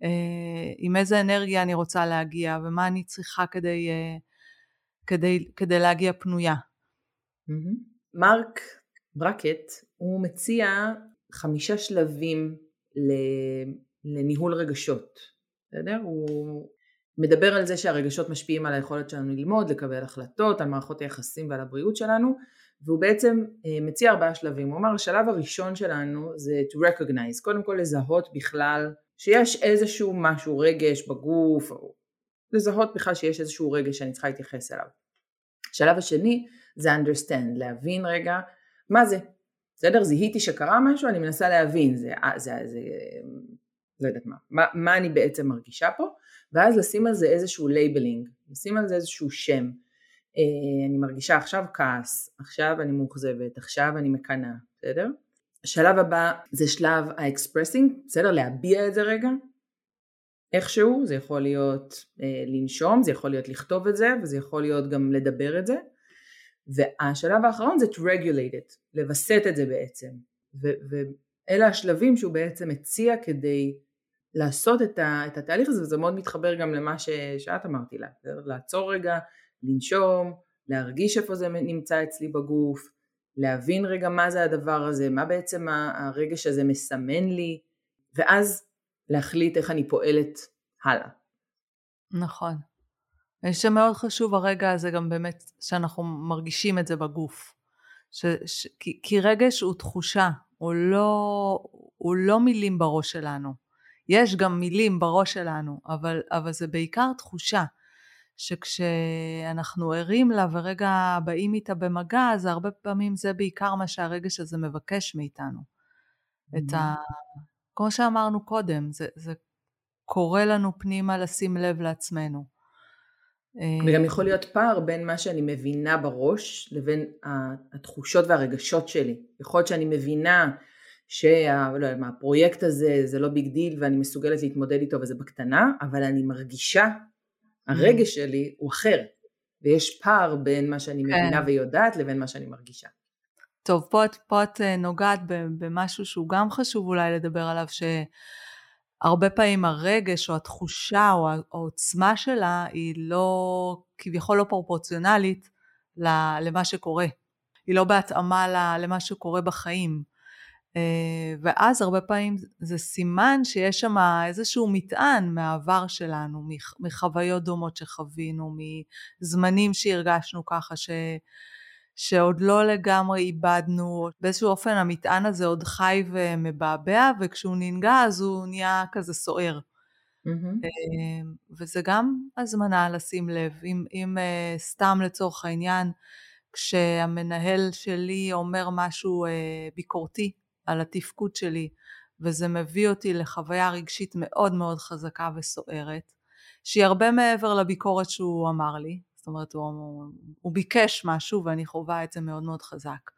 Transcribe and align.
אה, 0.04 0.74
עם 0.78 0.96
איזה 0.96 1.22
אנרגיה 1.22 1.62
אני 1.62 1.74
רוצה 1.74 2.06
להגיע 2.06 2.58
ומה 2.64 2.88
אני 2.88 3.04
צריכה 3.04 3.48
כדי, 3.48 3.90
אה, 3.90 4.18
כדי, 5.08 5.52
כדי 5.56 5.80
להגיע 5.80 6.14
פנויה. 6.14 6.56
מרק 8.14 8.60
ברקט, 9.16 9.72
הוא 9.96 10.24
מציע 10.24 10.68
חמישה 11.34 11.78
שלבים 11.78 12.56
לניהול 14.06 14.54
רגשות, 14.54 15.20
בסדר? 15.68 15.98
הוא 16.04 16.70
מדבר 17.18 17.56
על 17.56 17.66
זה 17.66 17.78
שהרגשות 17.78 18.30
משפיעים 18.30 18.66
על 18.66 18.74
היכולת 18.74 19.10
שלנו 19.10 19.34
ללמוד, 19.34 19.70
לקבל 19.70 20.04
החלטות, 20.04 20.62
על 20.62 20.68
מערכות 20.68 21.02
היחסים 21.02 21.50
ועל 21.50 21.60
הבריאות 21.60 21.96
שלנו, 21.96 22.36
והוא 22.82 23.02
בעצם 23.02 23.46
אה, 23.66 23.82
מציע 23.82 24.12
ארבעה 24.12 24.36
שלבים. 24.36 24.70
הוא 24.70 24.78
אמר 24.78 24.90
השלב 24.96 25.30
הראשון 25.30 25.76
שלנו 25.76 26.32
זה 26.38 26.62
to 26.74 26.90
recognize, 26.90 27.42
קודם 27.42 27.64
כל 27.64 27.78
לזהות 27.80 28.30
בכלל 28.34 28.94
שיש 29.18 29.64
איזשהו 29.64 30.14
משהו, 30.16 30.60
רגש 30.60 31.08
בגוף, 31.08 31.72
או 31.72 31.96
לזהות 32.52 32.94
בכלל 32.96 33.14
שיש 33.14 33.40
איזשהו 33.40 33.72
רגש 33.72 33.98
שאני 33.98 34.12
צריכה 34.12 34.30
להתייחס 34.30 34.72
אליו. 34.72 34.86
השלב 35.72 35.98
השני 35.98 36.48
זה 36.76 36.90
understand, 36.96 37.58
להבין 37.58 38.06
רגע 38.06 38.40
מה 38.90 39.06
זה. 39.06 39.18
בסדר? 39.78 40.04
זיהיתי 40.04 40.40
שקרה 40.40 40.80
משהו, 40.80 41.10
אני 41.10 41.20
מנסה 41.20 41.50
להבין, 41.50 41.98
זה, 41.98 42.14
אה, 42.24 42.40
זה, 42.40 42.52
זה, 42.66 42.80
לא 44.00 44.08
יודעת 44.08 44.26
מה, 44.26 44.36
מה, 44.50 44.66
מה 44.74 44.98
אני 44.98 45.10
בעצם 45.10 45.48
מרגישה 45.48 45.90
פה, 45.98 46.08
ואז 46.54 46.78
לשים 46.78 47.08
על 47.08 47.14
זה 47.14 47.28
איזשהו 47.28 47.68
labeling, 47.68 48.30
לשים 48.50 48.78
על 48.78 48.88
זה 48.88 48.96
איזשהו 48.96 49.32
שם. 49.32 49.70
אה, 50.38 50.90
אני 50.90 50.98
מרגישה 50.98 51.38
עכשיו 51.38 51.64
כעס, 51.74 52.30
עכשיו 52.40 52.76
אני 52.82 52.92
מאוכזבת, 52.92 53.58
עכשיו 53.58 53.94
אני 53.98 54.10
מקנאה, 54.10 54.54
בסדר? 54.78 55.08
השלב 55.64 55.98
הבא 55.98 56.32
זה 56.52 56.68
שלב 56.68 57.06
ה 57.18 57.24
expressing, 57.24 57.94
בסדר? 58.08 58.32
להביע 58.32 58.88
את 58.88 58.94
זה 58.94 59.02
רגע, 59.02 59.30
איכשהו, 60.54 61.06
זה 61.06 61.16
יכול 61.16 61.42
להיות 61.42 62.06
אה, 62.22 62.44
לנשום, 62.48 63.04
זה 63.04 63.12
יכול 63.12 63.32
להיות 63.32 63.50
לכתוב 63.50 63.88
את 63.88 63.96
זה, 63.96 64.08
וזה 64.24 64.38
יכול 64.38 64.62
להיות 64.62 64.90
גם 64.90 65.12
לדבר 65.12 65.60
את 65.60 65.68
זה. 65.68 65.76
והשלב 66.68 67.46
האחרון 67.46 67.80
זה 67.80 67.86
to 67.86 68.00
regulate 68.00 68.54
it, 68.54 68.78
לווסת 68.94 69.42
את 69.48 69.56
זה 69.56 69.66
בעצם. 69.66 70.08
ואלה 70.62 71.68
השלבים 71.68 72.18
שהוא 72.18 72.34
בעצם 72.34 72.72
הציע 72.72 73.16
כדי 73.24 73.78
לעשות 74.36 74.82
את, 74.82 75.00
ה, 75.00 75.28
את 75.28 75.38
התהליך 75.38 75.70
הזה, 75.70 75.82
וזה 75.82 75.98
מאוד 75.98 76.16
מתחבר 76.16 76.56
גם 76.56 76.74
למה 76.74 77.00
ש, 77.00 77.10
שאת 77.38 77.66
אמרתי 77.66 77.98
לה, 77.98 78.08
לעצור 78.46 78.94
רגע, 78.94 79.20
לנשום, 79.64 80.34
להרגיש 80.68 81.18
איפה 81.18 81.36
זה 81.36 81.50
נמצא 81.50 82.04
אצלי 82.04 82.28
בגוף, 82.28 82.80
להבין 83.38 83.86
רגע 83.86 84.10
מה 84.10 84.30
זה 84.30 84.44
הדבר 84.44 84.84
הזה, 84.84 85.10
מה 85.10 85.26
בעצם 85.26 85.68
הרגש 85.96 86.48
הזה 86.48 86.64
מסמן 86.64 87.30
לי, 87.30 87.62
ואז 88.16 88.66
להחליט 89.10 89.58
איך 89.58 89.72
אני 89.72 89.88
פועלת 89.88 90.40
הלאה. 90.86 91.08
נכון. 92.12 92.56
שמאוד 93.52 93.94
חשוב 93.94 94.36
הרגע 94.36 94.72
הזה 94.72 94.92
גם 94.92 95.10
באמת 95.10 95.44
שאנחנו 95.60 96.04
מרגישים 96.04 96.80
את 96.80 96.88
זה 96.88 96.96
בגוף. 96.96 97.54
ש, 98.12 98.26
ש, 98.46 98.68
כי, 98.80 99.00
כי 99.04 99.20
רגש 99.20 99.62
הוא 99.62 99.76
תחושה, 99.76 100.30
הוא 100.58 100.74
לא, 100.74 101.60
הוא 101.98 102.16
לא 102.16 102.40
מילים 102.40 102.78
בראש 102.78 103.12
שלנו. 103.12 103.65
יש 104.10 104.36
גם 104.36 104.60
מילים 104.60 105.00
בראש 105.00 105.34
שלנו, 105.34 105.82
אבל, 105.88 106.22
אבל 106.32 106.54
זה 106.54 106.68
בעיקר 106.68 107.12
תחושה. 107.18 107.64
שכשאנחנו 108.38 109.92
ערים 109.92 110.32
לה 110.32 110.48
ורגע 110.52 111.20
באים 111.26 111.54
איתה 111.54 111.74
במגע, 111.74 112.30
אז 112.34 112.46
הרבה 112.46 112.72
פעמים 112.72 113.16
זה 113.16 113.34
בעיקר 113.34 113.76
מה 113.76 113.88
שהרגש 113.88 114.40
הזה 114.40 114.58
מבקש 114.58 115.16
מאיתנו. 115.16 115.60
Mm-hmm. 115.60 116.58
את 116.58 116.74
ה... 116.74 116.96
כמו 117.76 117.92
שאמרנו 117.92 118.46
קודם, 118.46 118.92
זה, 118.92 119.08
זה 119.16 119.34
קורא 120.06 120.44
לנו 120.44 120.80
פנימה 120.80 121.18
לשים 121.18 121.58
לב 121.58 121.82
לעצמנו. 121.82 122.46
וגם 123.56 124.02
אה, 124.02 124.06
יכול 124.06 124.24
להיות 124.24 124.46
פער 124.46 124.80
בין 124.80 125.06
מה 125.06 125.18
שאני 125.18 125.42
מבינה 125.42 125.98
בראש 125.98 126.74
לבין 126.74 127.06
התחושות 127.74 128.26
והרגשות 128.28 128.88
שלי. 128.88 129.20
יכול 129.40 129.60
להיות 129.60 129.68
שאני 129.68 129.86
מבינה 129.86 130.56
שהפרויקט 131.08 132.64
לא 132.64 132.68
הזה 132.68 133.02
זה 133.06 133.20
לא 133.20 133.28
big 133.28 133.54
deal 133.54 133.78
ואני 133.82 133.98
מסוגלת 133.98 134.42
להתמודד 134.42 134.80
איתו 134.80 135.02
וזה 135.02 135.16
בקטנה, 135.16 135.72
אבל 135.82 136.04
אני 136.04 136.24
מרגישה, 136.24 136.88
הרגש 137.68 138.16
שלי 138.16 138.56
הוא 138.58 138.70
אחר, 138.70 139.02
ויש 139.62 140.00
פער 140.04 140.36
בין 140.36 140.70
מה 140.70 140.80
שאני 140.80 141.04
מבינה 141.04 141.42
כן. 141.42 141.44
ויודעת 141.46 141.96
לבין 141.96 142.20
מה 142.20 142.28
שאני 142.28 142.46
מרגישה. 142.46 142.88
טוב, 143.64 143.88
פה, 143.90 144.04
פה 144.28 144.44
את 144.44 144.62
אה, 144.62 144.78
נוגעת 144.78 145.20
במשהו 145.58 146.06
שהוא 146.06 146.30
גם 146.30 146.52
חשוב 146.52 146.88
אולי 146.88 147.12
לדבר 147.12 147.44
עליו, 147.44 147.66
שהרבה 147.70 149.30
פעמים 149.30 149.66
הרגש 149.66 150.30
או 150.30 150.36
התחושה 150.36 151.12
או 151.12 151.30
העוצמה 151.30 152.18
שלה 152.18 152.66
היא 152.74 152.94
לא, 152.98 153.78
כביכול 153.98 154.38
לא 154.38 154.46
פרופורציונלית 154.50 155.50
למה 155.98 156.66
שקורה. 156.66 157.06
היא 157.68 157.76
לא 157.76 157.84
בהתאמה 157.84 158.78
למה 158.78 159.00
שקורה 159.00 159.42
בחיים. 159.42 160.15
אה, 160.76 161.36
ואז 161.42 161.82
הרבה 161.82 162.02
פעמים 162.02 162.38
זה 162.60 162.78
סימן 162.78 163.40
שיש 163.44 163.80
שם 163.80 163.96
איזשהו 164.28 164.68
מטען 164.68 165.34
מהעבר 165.34 165.88
שלנו, 165.88 166.48
מחוויות 166.80 167.44
דומות 167.44 167.78
שחווינו, 167.78 168.56
מזמנים 169.22 169.74
שהרגשנו 169.74 170.46
ככה 170.46 170.76
ש... 170.76 170.90
שעוד 171.96 172.42
לא 172.42 172.66
לגמרי 172.66 173.22
איבדנו, 173.22 174.10
באיזשהו 174.22 174.50
אופן 174.50 174.74
המטען 174.74 175.26
הזה 175.26 175.46
עוד 175.46 175.64
חי 175.64 176.04
ומבעבע, 176.12 177.12
וכשהוא 177.22 177.56
ננגע 177.60 178.04
אז 178.08 178.22
הוא 178.22 178.48
נהיה 178.48 178.86
כזה 178.92 179.14
סוער. 179.14 179.60
Mm-hmm. 180.28 180.68
וזה 181.60 181.82
גם 181.84 182.18
הזמנה 182.38 182.90
לשים 182.90 183.30
לב, 183.30 183.54
אם, 183.64 183.86
אם 183.94 184.18
אה, 184.18 184.56
סתם 184.58 185.00
לצורך 185.04 185.46
העניין, 185.46 185.92
כשהמנהל 186.54 187.72
שלי 187.72 188.34
אומר 188.34 188.70
משהו 188.72 189.26
אה, 189.26 189.68
ביקורתי 189.76 190.32
על 190.66 190.82
התפקוד 190.82 191.36
שלי, 191.36 191.70
וזה 192.20 192.48
מביא 192.48 192.90
אותי 192.90 193.14
לחוויה 193.14 193.72
רגשית 193.72 194.12
מאוד 194.16 194.54
מאוד 194.54 194.78
חזקה 194.78 195.30
וסוערת, 195.36 196.14
שהיא 196.64 196.86
הרבה 196.86 197.12
מעבר 197.12 197.54
לביקורת 197.54 198.10
שהוא 198.10 198.50
אמר 198.50 198.76
לי, 198.76 199.00
זאת 199.16 199.28
אומרת 199.28 199.54
הוא, 199.54 200.04
הוא 200.42 200.54
ביקש 200.54 201.02
משהו 201.06 201.44
ואני 201.46 201.66
חווה 201.66 202.04
את 202.04 202.12
זה 202.12 202.22
מאוד 202.22 202.44
מאוד 202.44 202.62
חזק. 202.62 203.12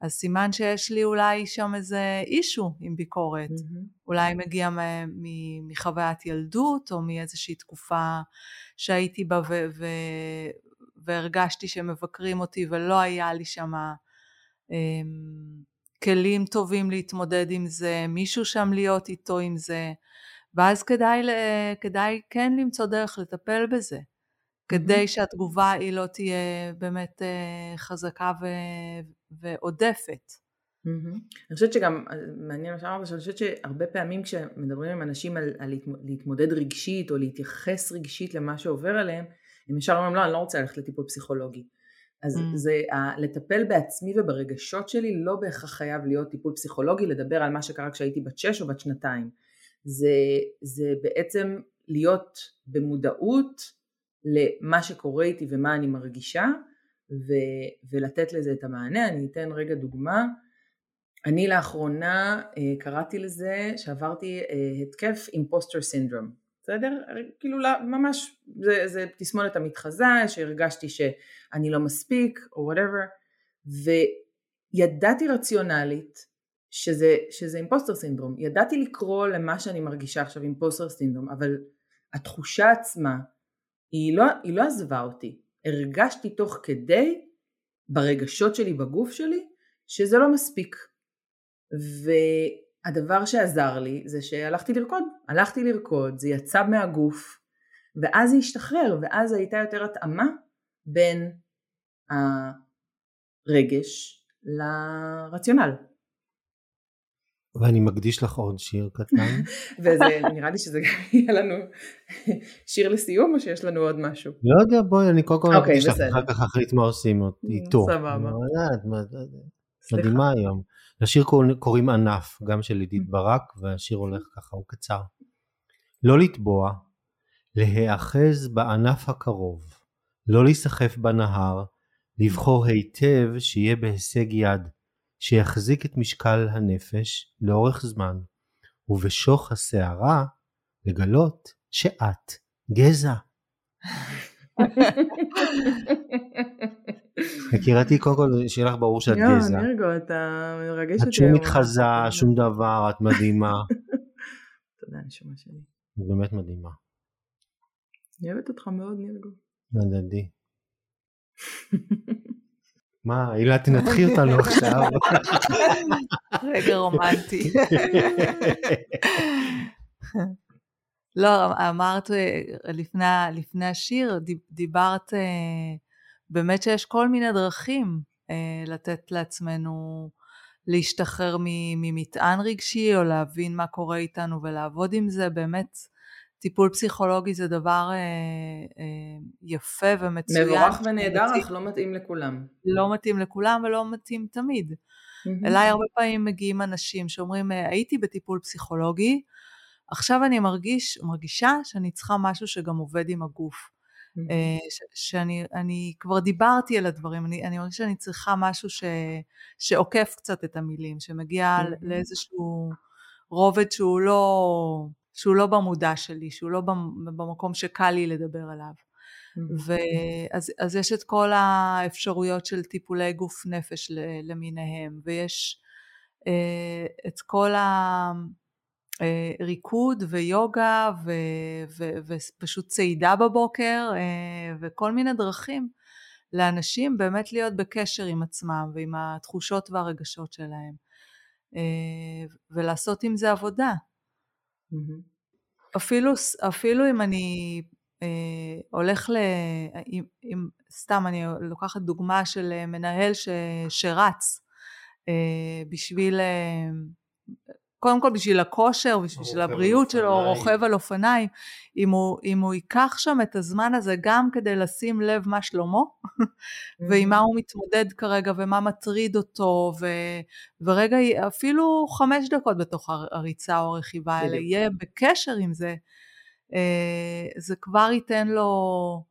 אז 0.00 0.12
סימן 0.12 0.52
שיש 0.52 0.90
לי 0.90 1.04
אולי 1.04 1.46
שם 1.46 1.72
איזה 1.74 2.22
אישו 2.26 2.74
עם 2.80 2.96
ביקורת, 2.96 3.50
mm-hmm. 3.50 4.06
אולי 4.06 4.34
מגיע 4.34 4.70
מ- 4.70 5.68
מחוויית 5.68 6.26
ילדות 6.26 6.92
או 6.92 7.02
מאיזושהי 7.02 7.54
תקופה 7.54 8.20
שהייתי 8.76 9.24
בה 9.24 9.40
ו- 9.48 9.66
ו- 9.74 10.50
והרגשתי 11.04 11.68
שמבקרים 11.68 12.40
אותי 12.40 12.66
ולא 12.70 13.00
היה 13.00 13.34
לי 13.34 13.44
שם 13.44 13.72
אמ, 14.70 15.62
כלים 16.02 16.44
טובים 16.44 16.90
להתמודד 16.90 17.46
עם 17.50 17.66
זה, 17.66 18.06
מישהו 18.08 18.44
שם 18.44 18.72
להיות 18.72 19.08
איתו 19.08 19.38
עם 19.38 19.56
זה, 19.56 19.92
ואז 20.54 20.82
כדאי, 20.82 21.22
כדאי 21.80 22.20
כן 22.30 22.52
למצוא 22.56 22.86
דרך 22.86 23.18
לטפל 23.18 23.66
בזה. 23.66 23.98
כדי 24.68 25.08
שהתגובה 25.08 25.72
היא 25.72 25.92
לא 25.92 26.06
תהיה 26.06 26.72
באמת 26.78 27.22
אה, 27.22 27.76
חזקה 27.76 28.32
ו... 28.42 28.46
ועודפת. 29.40 30.32
אני 31.50 31.54
חושבת 31.54 31.72
שגם, 31.72 32.04
אה, 32.10 32.16
מעניין 32.36 32.74
מה 32.74 32.78
שאמרת, 32.80 33.06
שאני 33.06 33.18
חושבת 33.18 33.38
שהרבה 33.38 33.86
פעמים 33.86 34.22
כשמדברים 34.22 34.92
עם 34.92 35.02
אנשים 35.02 35.36
על, 35.36 35.52
על 35.58 35.74
להתמודד 36.04 36.52
רגשית 36.52 37.10
או 37.10 37.16
להתייחס 37.16 37.92
רגשית 37.92 38.34
למה 38.34 38.58
שעובר 38.58 38.98
עליהם, 38.98 39.24
הם 39.68 39.78
ישר 39.78 39.96
אומרים 39.96 40.14
לא, 40.14 40.24
אני 40.24 40.32
לא 40.32 40.38
רוצה 40.38 40.60
ללכת 40.60 40.76
לטיפול 40.76 41.04
פסיכולוגי. 41.08 41.64
אז 42.22 42.36
mm. 42.36 42.40
זה 42.54 42.82
ה, 42.92 43.20
לטפל 43.20 43.64
בעצמי 43.64 44.20
וברגשות 44.20 44.88
שלי 44.88 45.24
לא 45.24 45.36
בהכרח 45.36 45.70
חייב 45.70 46.04
להיות 46.04 46.30
טיפול 46.30 46.52
פסיכולוגי, 46.56 47.06
לדבר 47.06 47.42
על 47.42 47.52
מה 47.52 47.62
שקרה 47.62 47.90
כשהייתי 47.90 48.20
בת 48.20 48.38
שש 48.38 48.62
או 48.62 48.66
בת 48.66 48.80
שנתיים. 48.80 49.30
זה, 49.84 50.08
זה 50.60 50.94
בעצם 51.02 51.60
להיות 51.88 52.38
במודעות 52.66 53.62
למה 54.24 54.82
שקורה 54.82 55.24
איתי 55.24 55.46
ומה 55.50 55.74
אני 55.74 55.86
מרגישה 55.86 56.46
ו- 57.10 57.90
ולתת 57.90 58.32
לזה 58.32 58.52
את 58.52 58.64
המענה. 58.64 59.08
אני 59.08 59.26
אתן 59.26 59.52
רגע 59.52 59.74
דוגמה. 59.74 60.26
אני 61.26 61.48
לאחרונה 61.48 62.42
אה, 62.58 62.62
קראתי 62.78 63.18
לזה 63.18 63.72
שעברתי 63.76 64.40
אה, 64.40 64.82
התקף 64.82 65.28
impostor 65.32 65.82
syndrome, 65.82 66.30
בסדר? 66.62 67.02
כאילו 67.40 67.58
ממש 67.86 68.36
זה, 68.60 68.82
זה 68.86 69.06
תסמונת 69.18 69.56
המתחזה 69.56 70.04
שהרגשתי 70.28 70.88
שאני 70.88 71.70
לא 71.70 71.78
מספיק 71.78 72.40
או 72.56 72.62
whatever 72.62 73.04
וידעתי 74.74 75.28
רציונלית 75.28 76.32
שזה, 76.70 77.16
שזה 77.30 77.58
impostor 77.58 77.94
syndrome, 77.94 78.34
ידעתי 78.38 78.76
לקרוא 78.76 79.26
למה 79.26 79.58
שאני 79.58 79.80
מרגישה 79.80 80.22
עכשיו 80.22 80.42
impostor 80.42 80.88
syndrome 80.88 81.28
אבל 81.28 81.56
התחושה 82.14 82.70
עצמה 82.70 83.16
היא 83.92 84.16
לא, 84.16 84.24
היא 84.42 84.56
לא 84.56 84.62
עזבה 84.62 85.00
אותי. 85.00 85.40
הרגשתי 85.64 86.30
תוך 86.30 86.60
כדי, 86.62 87.24
ברגשות 87.88 88.54
שלי, 88.54 88.72
בגוף 88.72 89.10
שלי, 89.10 89.46
שזה 89.86 90.18
לא 90.18 90.32
מספיק. 90.32 90.76
והדבר 92.84 93.24
שעזר 93.24 93.78
לי 93.78 94.02
זה 94.06 94.22
שהלכתי 94.22 94.72
לרקוד. 94.72 95.04
הלכתי 95.28 95.64
לרקוד, 95.64 96.18
זה 96.18 96.28
יצא 96.28 96.66
מהגוף, 96.66 97.38
ואז 98.02 98.30
זה 98.30 98.36
השתחרר, 98.36 98.98
ואז 99.02 99.32
הייתה 99.32 99.56
יותר 99.56 99.84
התאמה 99.84 100.26
בין 100.86 101.32
הרגש 103.48 104.22
לרציונל. 104.42 105.70
ואני 107.60 107.80
מקדיש 107.80 108.22
לך 108.22 108.34
עוד 108.34 108.58
שיר 108.58 108.90
קטן. 108.92 109.42
וזה 109.82 110.04
נראה 110.34 110.50
לי 110.50 110.58
שזה 110.58 110.80
יהיה 111.12 111.32
לנו 111.32 111.54
שיר 112.66 112.88
לסיום 112.88 113.34
או 113.34 113.40
שיש 113.40 113.64
לנו 113.64 113.80
עוד 113.80 113.96
משהו? 113.98 114.32
לא 114.42 114.62
יודע 114.62 114.82
בואי 114.88 115.10
אני 115.10 115.22
קודם 115.22 115.42
כל 115.42 115.48
מקדיש 115.60 115.86
לך 115.86 115.94
אחר 116.10 116.26
כך 116.26 116.40
אחרית 116.40 116.72
מה 116.72 116.82
עושים 116.82 117.22
איתו. 117.50 117.86
סבבה. 117.90 118.30
מדהימה 119.92 120.30
היום. 120.30 120.62
לשיר 121.00 121.24
קוראים 121.58 121.88
ענף 121.88 122.38
גם 122.48 122.62
של 122.62 122.80
עידית 122.80 123.10
ברק 123.10 123.42
והשיר 123.62 123.98
הולך 123.98 124.22
ככה 124.36 124.56
הוא 124.56 124.64
קצר. 124.66 125.00
לא 126.02 126.18
לטבוע, 126.18 126.72
להיאחז 127.54 128.48
בענף 128.48 129.08
הקרוב, 129.08 129.64
לא 130.26 130.44
להיסחף 130.44 130.96
בנהר, 130.96 131.64
לבחור 132.18 132.66
היטב 132.66 133.28
שיהיה 133.38 133.76
בהישג 133.76 134.32
יד. 134.32 134.60
שיחזיק 135.22 135.86
את 135.86 135.96
משקל 135.96 136.48
הנפש 136.50 137.34
לאורך 137.40 137.86
זמן, 137.86 138.18
ובשוך 138.88 139.52
הסערה 139.52 140.24
לגלות 140.84 141.48
שאת 141.70 142.32
גזע. 142.72 143.14
יקירתי, 147.54 147.98
קודם 147.98 148.16
כל, 148.16 148.48
שיהיה 148.48 148.68
לך 148.68 148.74
ברור 148.78 149.00
שאת 149.00 149.16
גזע. 149.16 149.52
יואו, 149.52 149.66
נרגו, 149.66 149.96
אתה 149.96 150.56
מרגש 150.60 151.00
אותי. 151.00 151.08
את 151.08 151.12
שום 151.12 151.32
מתחזה, 151.32 151.82
שום 152.10 152.34
דבר, 152.34 152.90
את 152.90 153.00
מדהימה. 153.00 153.52
תודה, 154.80 154.98
נשמה 155.06 155.32
שלי. 155.36 155.60
את 155.98 156.06
באמת 156.08 156.32
מדהימה. 156.32 156.70
אני 158.22 158.32
אוהבת 158.32 158.48
אותך 158.48 158.68
מאוד, 158.68 158.96
נרגו. 158.98 159.28
הדדי. 159.74 160.28
מה, 163.04 163.32
הילה 163.32 163.58
תנתחי 163.58 164.04
אותנו 164.04 164.38
עכשיו. 164.38 164.80
רגע 166.42 166.76
רומנטי. 166.76 167.52
לא, 171.16 171.68
אמרת 171.68 172.10
לפני, 172.64 173.04
לפני 173.32 173.66
השיר, 173.66 174.20
דיברת 174.50 175.12
באמת 176.30 176.62
שיש 176.62 176.84
כל 176.84 177.08
מיני 177.08 177.32
דרכים 177.32 178.00
לתת 178.66 179.10
לעצמנו 179.10 180.08
להשתחרר 180.66 181.36
ממטען 181.76 182.40
רגשי 182.40 182.96
או 182.96 183.04
להבין 183.04 183.56
מה 183.56 183.66
קורה 183.66 183.96
איתנו 183.96 184.42
ולעבוד 184.42 184.92
עם 184.92 185.08
זה, 185.08 185.30
באמת 185.30 185.78
טיפול 186.42 186.70
פסיכולוגי 186.72 187.34
זה 187.34 187.48
דבר 187.48 187.88
אה, 187.90 187.96
אה, 188.78 189.18
יפה 189.42 189.86
ומצוין. 190.00 190.46
מבורך 190.46 190.80
ונהדר, 190.84 191.26
אך 191.40 191.50
לא 191.50 191.60
מתאים 191.60 191.94
לכולם. 191.94 192.46
לא 192.64 192.94
מתאים 192.94 193.18
לכולם 193.18 193.62
ולא 193.64 193.90
מתאים 193.90 194.26
תמיד. 194.32 194.72
Mm-hmm. 194.72 195.48
אליי 195.48 195.68
הרבה 195.68 195.84
פעמים 195.94 196.24
מגיעים 196.24 196.62
אנשים 196.62 197.08
שאומרים, 197.08 197.52
אה, 197.52 197.68
הייתי 197.68 197.98
בטיפול 197.98 198.40
פסיכולוגי, 198.42 199.22
עכשיו 199.90 200.24
אני 200.24 200.40
מרגיש, 200.40 200.98
מרגישה 201.02 201.52
שאני 201.64 201.90
צריכה 201.90 202.16
משהו 202.18 202.46
שגם 202.46 202.76
עובד 202.76 203.04
עם 203.08 203.22
הגוף. 203.22 203.54
Mm-hmm. 203.54 204.32
ש- 204.70 205.08
שאני 205.08 205.44
אני 205.54 205.94
כבר 206.00 206.18
דיברתי 206.18 206.78
על 206.78 206.86
הדברים, 206.86 207.26
אני, 207.26 207.44
אני 207.44 207.58
מרגישה 207.58 207.84
שאני 207.84 207.96
צריכה 207.96 208.34
משהו 208.38 208.70
ש, 208.70 208.84
שעוקף 209.58 210.14
קצת 210.16 210.44
את 210.44 210.56
המילים, 210.56 211.00
שמגיע 211.00 211.58
mm-hmm. 211.58 211.76
לאיזשהו 211.82 212.70
רובד 213.30 213.70
שהוא 213.70 214.00
לא... 214.00 214.88
שהוא 215.14 215.36
לא 215.36 215.46
במודע 215.46 215.96
שלי, 215.96 216.30
שהוא 216.30 216.50
לא 216.50 216.60
במקום 217.16 217.54
שקל 217.54 217.90
לי 217.90 218.06
לדבר 218.06 218.44
עליו. 218.52 218.72
ואז 219.66 220.52
אז 220.58 220.76
יש 220.76 220.92
את 220.92 221.02
כל 221.02 221.32
האפשרויות 221.32 222.46
של 222.46 222.62
טיפולי 222.62 223.12
גוף 223.12 223.46
נפש 223.46 223.90
למיניהם, 224.22 225.00
ויש 225.04 225.60
אה, 226.26 226.86
את 227.08 227.20
כל 227.26 227.50
הריקוד 229.00 230.02
אה, 230.02 230.08
ויוגה 230.10 230.90
ו, 231.04 231.12
ו, 231.78 231.90
ופשוט 232.06 232.66
צעידה 232.66 233.16
בבוקר 233.16 233.90
אה, 233.96 234.54
וכל 234.60 234.92
מיני 234.92 235.14
דרכים 235.14 235.68
לאנשים 236.32 236.98
באמת 236.98 237.32
להיות 237.32 237.56
בקשר 237.56 238.04
עם 238.04 238.22
עצמם 238.22 238.70
ועם 238.74 238.94
התחושות 238.94 239.70
והרגשות 239.70 240.32
שלהם 240.32 240.74
ולעשות 242.50 243.02
עם 243.02 243.16
זה 243.16 243.30
עבודה. 243.30 243.72
אפילו, 245.76 246.12
אפילו 246.48 246.90
אם 246.90 247.00
אני 247.00 247.62
אה, 248.02 248.60
הולך 248.70 249.10
ל... 249.10 249.16
אם, 249.86 250.04
אם 250.24 250.48
סתם 250.70 251.04
אני 251.06 251.22
לוקחת 251.40 251.80
דוגמה 251.82 252.26
של 252.26 252.52
אה, 252.52 252.66
מנהל 252.66 253.14
ש, 253.14 253.28
שרץ 253.68 254.40
אה, 255.08 255.62
בשביל 255.68 256.20
אה, 256.20 256.70
קודם 257.82 258.00
כל 258.00 258.10
בשביל 258.10 258.40
הכושר, 258.40 258.98
בשביל 258.98 259.40
הבריאות 259.40 259.90
שלו, 259.90 260.12
הוא 260.12 260.26
רוכב 260.26 260.64
על 260.64 260.74
אופניים, 260.74 261.28
אם 261.76 261.90
הוא, 261.90 262.18
אם 262.24 262.40
הוא 262.40 262.54
ייקח 262.54 262.94
שם 262.98 263.18
את 263.22 263.36
הזמן 263.36 263.74
הזה 263.74 263.94
גם 264.00 264.28
כדי 264.32 264.56
לשים 264.56 265.00
לב 265.00 265.28
מה 265.28 265.42
שלמה, 265.42 265.78
ועם 266.88 267.08
מה 267.08 267.18
הוא 267.18 267.36
מתמודד 267.36 267.92
כרגע 267.92 268.32
ומה 268.36 268.60
מטריד 268.60 269.16
אותו, 269.16 269.72
ו, 269.80 269.86
ורגע 270.60 270.96
אפילו 271.26 271.86
חמש 271.98 272.28
דקות 272.28 272.58
בתוך 272.58 272.90
הריצה 273.12 273.60
או 273.60 273.76
הרכיבה 273.76 274.14
האלה, 274.14 274.36
יהיה 274.36 274.70
בקשר 274.70 275.34
עם 275.40 275.54
זה, 275.54 275.74
אה, 276.54 277.26
זה 277.38 277.54
כבר 277.60 277.88
ייתן 277.92 278.28
לו, 278.28 279.04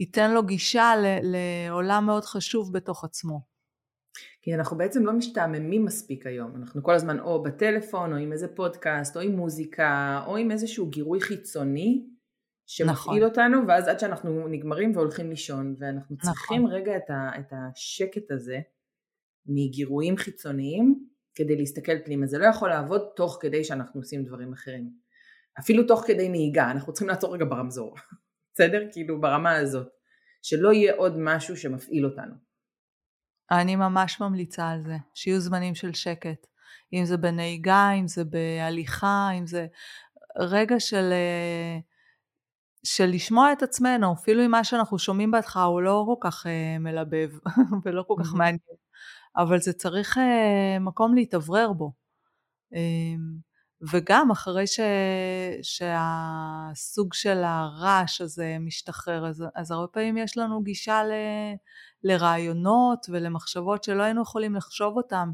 ייתן 0.00 0.30
לו 0.30 0.42
גישה 0.42 0.92
לעולם 1.22 2.06
מאוד 2.06 2.24
חשוב 2.24 2.72
בתוך 2.72 3.04
עצמו. 3.04 3.51
כי 4.42 4.54
אנחנו 4.54 4.78
בעצם 4.78 5.06
לא 5.06 5.12
משתעממים 5.12 5.84
מספיק 5.84 6.26
היום, 6.26 6.56
אנחנו 6.56 6.82
כל 6.82 6.94
הזמן 6.94 7.20
או 7.20 7.42
בטלפון 7.42 8.12
או 8.12 8.16
עם 8.16 8.32
איזה 8.32 8.48
פודקאסט 8.48 9.16
או 9.16 9.20
עם 9.20 9.32
מוזיקה 9.32 10.22
או 10.26 10.36
עם 10.36 10.50
איזשהו 10.50 10.86
גירוי 10.86 11.20
חיצוני 11.20 12.06
שמפעיל 12.66 12.92
נכון. 12.92 13.22
אותנו 13.22 13.68
ואז 13.68 13.88
עד 13.88 13.98
שאנחנו 13.98 14.48
נגמרים 14.48 14.96
והולכים 14.96 15.30
לישון 15.30 15.74
ואנחנו 15.78 16.16
נכון. 16.16 16.32
צריכים 16.32 16.62
נכון. 16.62 16.72
רגע 16.72 16.96
את, 16.96 17.10
ה, 17.10 17.30
את 17.38 17.52
השקט 17.52 18.30
הזה 18.30 18.60
מגירויים 19.46 20.16
חיצוניים 20.16 21.06
כדי 21.34 21.56
להסתכל 21.56 22.02
פנימה, 22.04 22.26
זה 22.26 22.38
לא 22.38 22.46
יכול 22.46 22.68
לעבוד 22.68 23.02
תוך 23.16 23.38
כדי 23.40 23.64
שאנחנו 23.64 24.00
עושים 24.00 24.24
דברים 24.24 24.52
אחרים, 24.52 24.90
אפילו 25.60 25.86
תוך 25.86 26.04
כדי 26.06 26.28
נהיגה, 26.28 26.70
אנחנו 26.70 26.92
צריכים 26.92 27.08
לעצור 27.08 27.34
רגע 27.34 27.44
ברמזור, 27.44 27.96
בסדר? 28.54 28.86
כאילו 28.92 29.20
ברמה 29.20 29.56
הזאת, 29.56 29.88
שלא 30.42 30.72
יהיה 30.72 30.94
עוד 30.94 31.18
משהו 31.18 31.56
שמפעיל 31.56 32.06
אותנו. 32.06 32.51
אני 33.50 33.76
ממש 33.76 34.20
ממליצה 34.20 34.68
על 34.68 34.80
זה, 34.82 34.96
שיהיו 35.14 35.40
זמנים 35.40 35.74
של 35.74 35.94
שקט. 35.94 36.46
אם 36.92 37.04
זה 37.04 37.16
בנהיגה, 37.16 37.90
אם 37.90 38.08
זה 38.08 38.24
בהליכה, 38.24 39.30
אם 39.38 39.46
זה 39.46 39.66
רגע 40.38 40.80
של, 40.80 41.12
אה, 41.12 41.78
של 42.84 43.06
לשמוע 43.06 43.52
את 43.52 43.62
עצמנו, 43.62 44.12
אפילו 44.12 44.44
אם 44.44 44.50
מה 44.50 44.64
שאנחנו 44.64 44.98
שומעים 44.98 45.30
בהתחלה 45.30 45.62
הוא 45.62 45.82
לא 45.82 46.04
כל 46.06 46.28
כך 46.28 46.46
אה, 46.46 46.78
מלבב 46.78 47.30
ולא 47.84 48.04
כל 48.08 48.14
כך 48.24 48.34
מעניין, 48.34 48.58
אבל 49.36 49.60
זה 49.60 49.72
צריך 49.72 50.18
אה, 50.18 50.78
מקום 50.80 51.14
להתאוורר 51.14 51.72
בו. 51.72 51.92
וגם 53.90 54.30
אחרי 54.30 54.66
ש, 54.66 54.80
שהסוג 55.62 57.14
של 57.14 57.42
הרעש 57.44 58.20
הזה 58.20 58.56
משתחרר, 58.60 59.26
אז, 59.26 59.44
אז 59.54 59.70
הרבה 59.70 59.86
פעמים 59.86 60.16
יש 60.16 60.38
לנו 60.38 60.62
גישה 60.62 61.02
ל, 61.04 61.12
לרעיונות 62.04 63.06
ולמחשבות 63.08 63.84
שלא 63.84 64.02
היינו 64.02 64.22
יכולים 64.22 64.54
לחשוב 64.54 64.96
אותם 64.96 65.32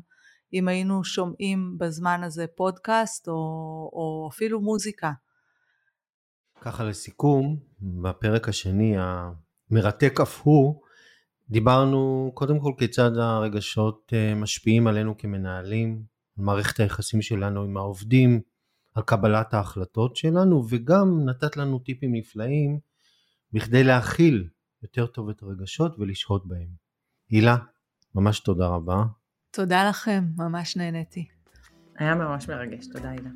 אם 0.53 0.69
היינו 0.69 1.05
שומעים 1.05 1.79
בזמן 1.79 2.23
הזה 2.25 2.47
פודקאסט 2.57 3.29
או, 3.29 3.35
או 3.93 4.29
אפילו 4.33 4.61
מוזיקה. 4.61 5.13
ככה 6.61 6.85
לסיכום, 6.85 7.57
בפרק 7.81 8.49
השני 8.49 8.95
המרתק 8.99 10.21
אף 10.21 10.41
הוא, 10.43 10.81
דיברנו 11.51 12.31
קודם 12.35 12.61
כל 12.61 12.73
כיצד 12.79 13.17
הרגשות 13.17 14.13
אה, 14.13 14.35
משפיעים 14.35 14.87
עלינו 14.87 15.19
כמנהלים, 15.19 16.03
מערכת 16.39 16.81
היחסים 16.81 17.23
שלנו 17.23 17.63
עם 17.63 17.77
העובדים, 17.77 18.41
על 18.95 19.03
קבלת 19.03 19.55
ההחלטות 19.55 20.17
שלנו, 20.17 20.65
וגם 20.71 21.25
נתת 21.25 21.57
לנו 21.57 21.79
טיפים 21.79 22.15
נפלאים 22.15 22.79
בכדי 23.53 23.85
להכיל 23.85 24.49
יותר 24.83 25.07
טוב 25.07 25.29
את 25.29 25.43
הרגשות 25.43 25.99
ולשהות 25.99 26.47
בהם. 26.47 26.69
הילה, 27.31 27.57
ממש 28.15 28.41
תודה 28.41 28.67
רבה. 28.67 29.05
תודה 29.51 29.89
לכם, 29.89 30.25
ממש 30.37 30.77
נהניתי. 30.77 31.29
היה 31.97 32.15
ממש 32.15 32.49
מרגש, 32.49 32.87
תודה 32.87 33.11
הילה. 33.11 33.31